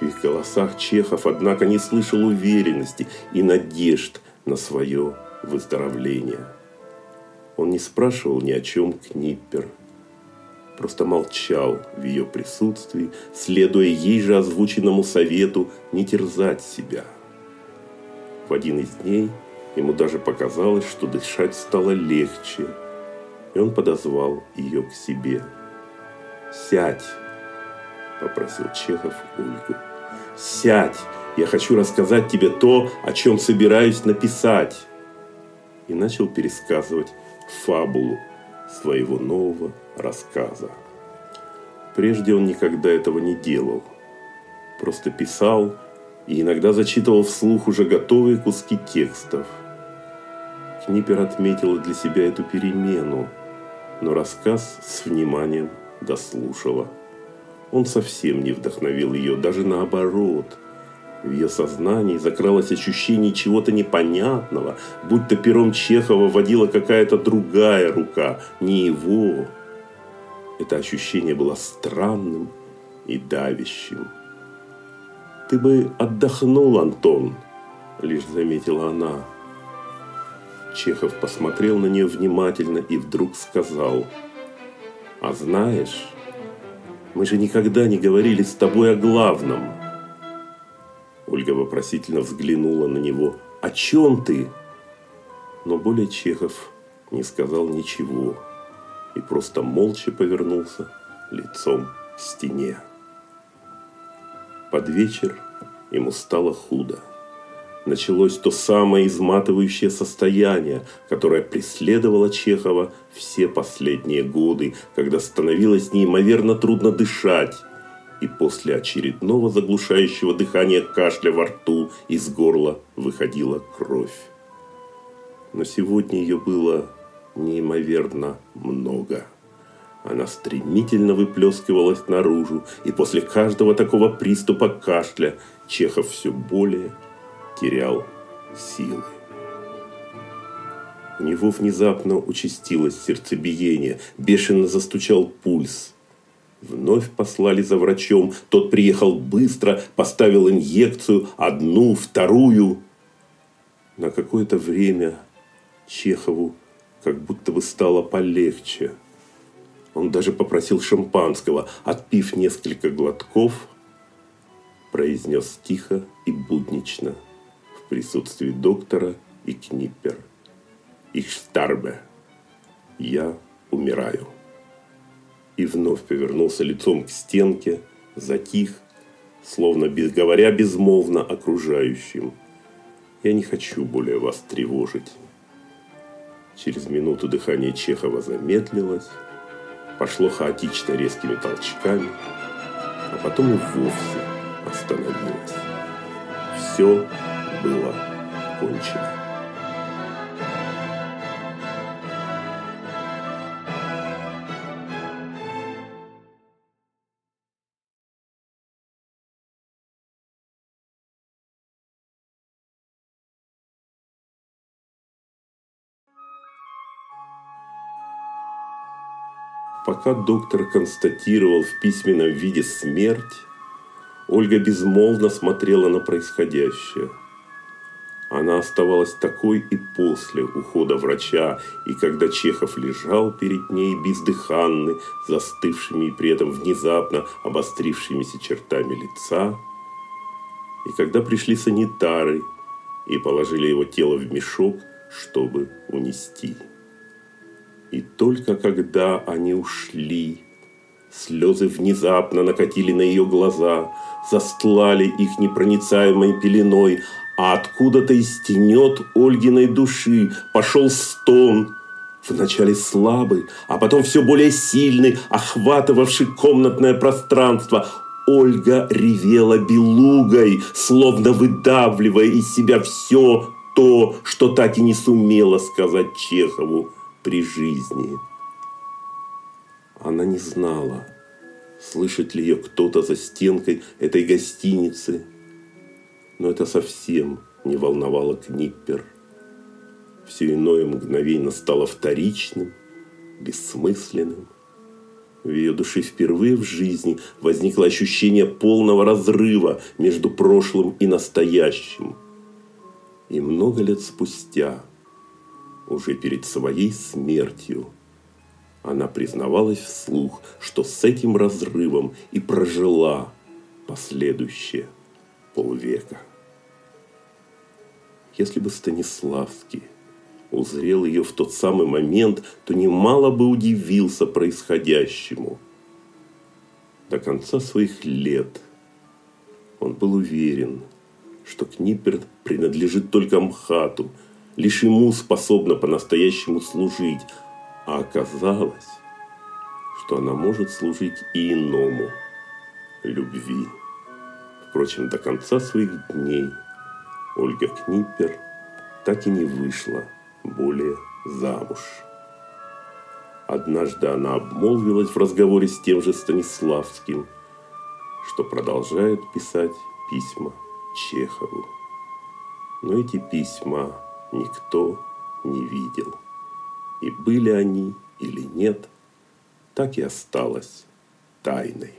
В 0.00 0.04
их 0.04 0.20
голосах 0.22 0.76
Чехов, 0.76 1.26
однако, 1.26 1.66
не 1.66 1.78
слышал 1.78 2.24
уверенности 2.24 3.06
и 3.32 3.42
надежд 3.42 4.20
на 4.44 4.56
свое 4.56 5.16
выздоровление. 5.42 6.46
Он 7.56 7.70
не 7.70 7.78
спрашивал 7.78 8.40
ни 8.40 8.52
о 8.52 8.60
чем 8.60 8.92
Книппер, 8.92 9.66
просто 10.76 11.04
молчал 11.04 11.80
в 11.96 12.04
ее 12.04 12.24
присутствии, 12.24 13.10
следуя 13.34 13.86
ей 13.86 14.20
же 14.20 14.36
озвученному 14.36 15.02
совету 15.02 15.68
не 15.90 16.04
терзать 16.04 16.62
себя. 16.62 17.04
В 18.48 18.52
один 18.54 18.78
из 18.78 18.90
дней 18.90 19.30
ему 19.74 19.92
даже 19.92 20.20
показалось, 20.20 20.88
что 20.88 21.08
дышать 21.08 21.56
стало 21.56 21.90
легче, 21.90 22.68
и 23.54 23.58
он 23.58 23.74
подозвал 23.74 24.44
ее 24.54 24.84
к 24.84 24.92
себе. 24.92 25.42
«Сядь!»– 26.70 27.04
попросил 28.20 28.66
Чехов 28.74 29.14
Ольгу. 29.38 29.78
«Сядь! 30.36 30.98
Я 31.36 31.46
хочу 31.46 31.76
рассказать 31.76 32.28
тебе 32.28 32.50
то, 32.50 32.90
о 33.04 33.12
чем 33.12 33.38
собираюсь 33.38 34.04
написать!» 34.04 34.76
и 35.88 35.94
начал 35.94 36.28
пересказывать 36.28 37.12
фабулу 37.64 38.18
своего 38.68 39.18
нового 39.18 39.72
рассказа. 39.96 40.70
Прежде 41.96 42.34
он 42.34 42.44
никогда 42.44 42.90
этого 42.90 43.18
не 43.18 43.34
делал. 43.34 43.82
Просто 44.80 45.10
писал 45.10 45.74
и 46.26 46.42
иногда 46.42 46.72
зачитывал 46.72 47.22
вслух 47.22 47.66
уже 47.66 47.84
готовые 47.84 48.36
куски 48.36 48.78
текстов. 48.92 49.46
Книпер 50.86 51.20
отметила 51.20 51.78
для 51.78 51.94
себя 51.94 52.28
эту 52.28 52.44
перемену, 52.44 53.28
но 54.00 54.14
рассказ 54.14 54.78
с 54.82 55.06
вниманием 55.06 55.70
дослушала. 56.00 56.88
Он 57.70 57.86
совсем 57.86 58.42
не 58.42 58.52
вдохновил 58.52 59.14
ее, 59.14 59.36
даже 59.36 59.66
наоборот– 59.66 60.58
в 61.22 61.32
ее 61.32 61.48
сознании 61.48 62.16
закралось 62.16 62.70
ощущение 62.70 63.32
чего-то 63.32 63.72
непонятного, 63.72 64.76
будто 65.08 65.36
пером 65.36 65.72
Чехова 65.72 66.28
водила 66.28 66.66
какая-то 66.66 67.18
другая 67.18 67.92
рука, 67.92 68.40
не 68.60 68.86
его. 68.86 69.46
Это 70.60 70.76
ощущение 70.76 71.34
было 71.34 71.54
странным 71.56 72.50
и 73.06 73.18
давящим. 73.18 74.08
«Ты 75.50 75.58
бы 75.58 75.90
отдохнул, 75.98 76.78
Антон»,– 76.78 77.34
лишь 78.02 78.26
заметила 78.26 78.90
она. 78.90 79.24
Чехов 80.76 81.14
посмотрел 81.14 81.78
на 81.78 81.86
нее 81.86 82.06
внимательно 82.06 82.78
и 82.78 82.96
вдруг 82.96 83.34
сказал, 83.34 84.06
«А 85.20 85.32
знаешь, 85.32 86.06
мы 87.14 87.26
же 87.26 87.36
никогда 87.36 87.86
не 87.86 87.98
говорили 87.98 88.42
с 88.42 88.54
тобой 88.54 88.92
о 88.92 88.96
главном». 88.96 89.72
Ольга 91.26 91.50
вопросительно 91.50 92.20
взглянула 92.20 92.86
на 92.86 92.98
него. 92.98 93.36
«О 93.60 93.70
чем 93.70 94.24
ты?» 94.24 94.48
Но 95.64 95.78
более 95.78 96.06
Чехов 96.06 96.70
не 97.10 97.22
сказал 97.22 97.68
ничего 97.68 98.36
и 99.14 99.20
просто 99.20 99.62
молча 99.62 100.12
повернулся 100.12 100.90
лицом 101.30 101.88
к 102.16 102.20
стене. 102.20 102.78
Под 104.70 104.88
вечер 104.88 105.38
ему 105.90 106.12
стало 106.12 106.54
худо. 106.54 107.00
Началось 107.86 108.36
то 108.36 108.50
самое 108.50 109.06
изматывающее 109.06 109.90
состояние, 109.90 110.82
которое 111.08 111.42
преследовало 111.42 112.30
Чехова 112.30 112.92
все 113.12 113.48
последние 113.48 114.22
годы, 114.22 114.74
когда 114.94 115.20
становилось 115.20 115.92
неимоверно 115.92 116.54
трудно 116.54 116.92
дышать, 116.92 117.56
и 118.20 118.26
после 118.26 118.76
очередного 118.76 119.48
заглушающего 119.48 120.34
дыхания 120.34 120.82
кашля 120.82 121.30
во 121.30 121.46
рту 121.46 121.90
из 122.08 122.28
горла 122.28 122.80
выходила 122.96 123.62
кровь. 123.76 124.28
Но 125.52 125.64
сегодня 125.64 126.20
ее 126.20 126.38
было 126.38 126.86
неимоверно 127.36 128.38
много. 128.54 129.24
Она 130.04 130.26
стремительно 130.26 131.14
выплескивалась 131.14 132.06
наружу, 132.08 132.64
и 132.84 132.92
после 132.92 133.20
каждого 133.20 133.74
такого 133.74 134.08
приступа 134.08 134.68
кашля 134.68 135.38
Чехов 135.66 136.08
все 136.08 136.30
более 136.30 136.92
терял 137.60 138.04
силы. 138.56 139.02
У 141.20 141.24
него 141.24 141.50
внезапно 141.50 142.16
участилось 142.16 143.00
сердцебиение, 143.04 144.00
бешено 144.16 144.66
застучал 144.66 145.26
пульс– 145.26 145.94
Вновь 146.60 147.10
послали 147.10 147.62
за 147.62 147.76
врачом. 147.76 148.32
Тот 148.48 148.70
приехал 148.70 149.14
быстро, 149.14 149.80
поставил 149.94 150.50
инъекцию, 150.50 151.28
одну, 151.36 151.94
вторую. 151.94 152.82
На 153.96 154.10
какое-то 154.10 154.58
время 154.58 155.18
Чехову 155.86 156.54
как 157.04 157.20
будто 157.22 157.52
бы 157.52 157.62
стало 157.62 158.02
полегче. 158.02 158.92
Он 159.94 160.10
даже 160.10 160.32
попросил 160.32 160.80
шампанского, 160.80 161.68
отпив 161.84 162.36
несколько 162.36 162.90
глотков, 162.90 163.68
произнес 164.92 165.60
тихо 165.62 166.04
и 166.26 166.32
буднично 166.32 167.14
присутствии 167.88 168.50
доктора 168.50 169.14
и 169.44 169.54
Книппер. 169.54 170.16
«Их 171.12 171.30
старбе. 171.30 172.00
Я 172.98 173.36
умираю» 173.70 174.26
и 175.58 175.66
вновь 175.66 176.00
повернулся 176.02 176.64
лицом 176.64 177.04
к 177.04 177.10
стенке, 177.10 177.80
затих, 178.14 178.80
словно 179.44 179.88
без, 179.88 180.12
говоря 180.12 180.50
безмолвно 180.50 181.20
окружающим. 181.20 182.32
«Я 183.24 183.32
не 183.32 183.42
хочу 183.42 183.84
более 183.84 184.18
вас 184.18 184.42
тревожить». 184.48 185.12
Через 186.56 186.88
минуту 186.88 187.28
дыхание 187.28 187.72
Чехова 187.72 188.22
замедлилось, 188.22 189.08
пошло 189.98 190.28
хаотично 190.28 190.92
резкими 190.92 191.34
толчками, 191.34 192.08
а 193.12 193.18
потом 193.22 193.54
и 193.54 193.56
вовсе 193.56 194.20
остановилось. 194.64 195.54
Все 196.56 197.04
было 197.62 197.94
кончено. 198.60 199.28
Пока 219.88 220.12
доктор 220.12 220.68
констатировал 220.70 221.62
в 221.62 221.80
письменном 221.80 222.28
виде 222.28 222.62
смерть, 222.62 223.22
Ольга 224.28 224.58
безмолвно 224.58 225.30
смотрела 225.30 225.88
на 225.88 226.00
происходящее. 226.00 227.08
Она 228.38 228.58
оставалась 228.58 229.14
такой 229.14 229.64
и 229.68 229.76
после 229.96 230.44
ухода 230.44 230.96
врача, 230.96 231.58
и 231.86 231.94
когда 231.94 232.28
Чехов 232.28 232.78
лежал 232.78 233.32
перед 233.32 233.68
ней 233.68 233.96
бездыханный, 233.96 234.94
застывшими 235.26 236.06
и 236.06 236.10
при 236.12 236.30
этом 236.30 236.52
внезапно 236.52 237.26
обострившимися 237.42 238.38
чертами 238.38 238.94
лица, 238.94 239.56
и 240.86 240.92
когда 240.96 241.20
пришли 241.20 241.56
санитары 241.56 242.42
и 243.08 243.18
положили 243.18 243.66
его 243.66 243.84
тело 243.84 244.16
в 244.16 244.32
мешок, 244.32 244.76
чтобы 245.10 245.68
унести. 245.88 246.54
И 247.90 248.02
только 248.02 248.54
когда 248.54 249.18
они 249.18 249.52
ушли, 249.52 250.38
слезы 251.10 251.66
внезапно 251.66 252.44
накатили 252.44 252.92
на 252.92 253.02
ее 253.02 253.26
глаза, 253.26 253.90
застлали 254.30 255.06
их 255.06 255.40
непроницаемой 255.40 256.40
пеленой, 256.40 257.00
а 257.38 257.52
откуда-то 257.52 258.12
из 258.14 258.40
тенет 258.40 259.00
Ольгиной 259.14 259.68
души 259.68 260.32
пошел 260.52 260.90
стон, 260.90 261.76
вначале 262.28 262.74
слабый, 262.74 263.46
а 263.68 263.78
потом 263.78 264.02
все 264.02 264.22
более 264.22 264.50
сильный, 264.50 265.16
охватывавший 265.30 266.26
комнатное 266.26 266.94
пространство. 266.94 267.88
Ольга 268.26 268.88
ревела 268.90 269.56
белугой, 269.56 270.62
словно 270.74 271.32
выдавливая 271.32 272.26
из 272.26 272.54
себя 272.54 272.80
все 272.80 273.48
то, 273.76 274.16
что 274.24 274.48
так 274.48 274.76
и 274.76 274.82
не 274.82 274.92
сумела 274.92 275.58
сказать 275.58 276.08
Чехову 276.16 276.90
при 277.22 277.42
жизни. 277.42 278.18
Она 280.00 280.24
не 280.24 280.38
знала, 280.38 281.06
слышит 281.80 282.34
ли 282.34 282.42
ее 282.42 282.56
кто-то 282.56 283.00
за 283.00 283.14
стенкой 283.14 283.82
этой 284.00 284.24
гостиницы, 284.24 285.24
но 286.38 286.50
это 286.50 286.66
совсем 286.66 287.40
не 287.64 287.76
волновало 287.76 288.36
Книппер. 288.36 289.04
Все 290.26 290.52
иное 290.52 290.84
мгновенно 290.84 291.50
стало 291.50 291.86
вторичным, 291.86 292.72
бессмысленным. 293.40 294.48
В 295.44 295.50
ее 295.50 295.72
душе 295.72 296.02
впервые 296.02 296.56
в 296.56 296.62
жизни 296.64 297.18
возникло 297.40 297.86
ощущение 297.86 298.44
полного 298.46 299.04
разрыва 299.04 299.80
между 299.96 300.30
прошлым 300.30 300.96
и 300.98 301.06
настоящим. 301.06 302.16
И 303.28 303.40
много 303.40 303.82
лет 303.82 304.00
спустя– 304.00 304.84
уже 305.88 306.14
перед 306.14 306.44
своей 306.44 306.92
смертью. 306.92 307.90
Она 308.82 309.08
признавалась 309.08 309.78
вслух, 309.78 310.42
что 310.60 310.84
с 310.84 311.04
этим 311.04 311.36
разрывом 311.36 312.14
и 312.30 312.40
прожила 312.40 313.32
последующие 313.86 314.88
полвека. 315.58 316.18
Если 318.36 318.60
бы 318.60 318.70
Станиславский 318.70 319.82
узрел 320.52 321.04
ее 321.04 321.24
в 321.24 321.32
тот 321.32 321.52
самый 321.52 321.84
момент, 321.84 322.44
то 322.64 322.74
немало 322.74 323.32
бы 323.32 323.48
удивился 323.48 324.24
происходящему. 324.24 325.58
До 327.10 327.18
конца 327.18 327.58
своих 327.58 328.04
лет 328.04 328.60
он 329.80 329.94
был 329.94 330.12
уверен, 330.12 330.82
что 331.44 331.64
Книпер 331.64 332.20
принадлежит 332.44 333.10
только 333.10 333.40
Мхату– 333.40 334.10
лишь 334.56 334.82
ему 334.82 335.12
способна 335.12 335.76
по-настоящему 335.76 336.60
служить. 336.60 337.20
А 337.86 338.00
оказалось, 338.00 338.88
что 340.04 340.18
она 340.18 340.34
может 340.34 340.70
служить 340.70 341.18
и 341.32 341.52
иному– 341.52 342.10
любви. 343.04 343.66
Впрочем, 344.68 345.08
до 345.08 345.18
конца 345.18 345.60
своих 345.60 345.90
дней 346.08 346.52
Ольга 347.36 347.68
Книпер 347.68 348.38
так 349.04 349.26
и 349.26 349.30
не 349.30 349.44
вышла 349.44 350.04
более 350.44 350.96
замуж. 351.24 351.78
Однажды 353.46 354.08
она 354.08 354.34
обмолвилась 354.34 355.08
в 355.08 355.16
разговоре 355.16 355.68
с 355.68 355.80
тем 355.80 356.02
же 356.02 356.12
Станиславским, 356.12 357.26
что 358.26 358.44
продолжает 358.44 359.20
писать 359.32 359.72
письма 360.10 360.52
Чехову. 360.94 361.64
Но 362.82 362.98
эти 362.98 363.18
письма 363.18 364.00
никто 364.32 365.02
не 365.44 365.64
видел. 365.64 366.14
И 367.00 367.10
были 367.10 367.50
они 367.50 367.94
или 368.18 368.42
нет, 368.42 368.88
так 369.74 369.96
и 369.96 370.02
осталось 370.02 370.84
тайной. 371.42 371.94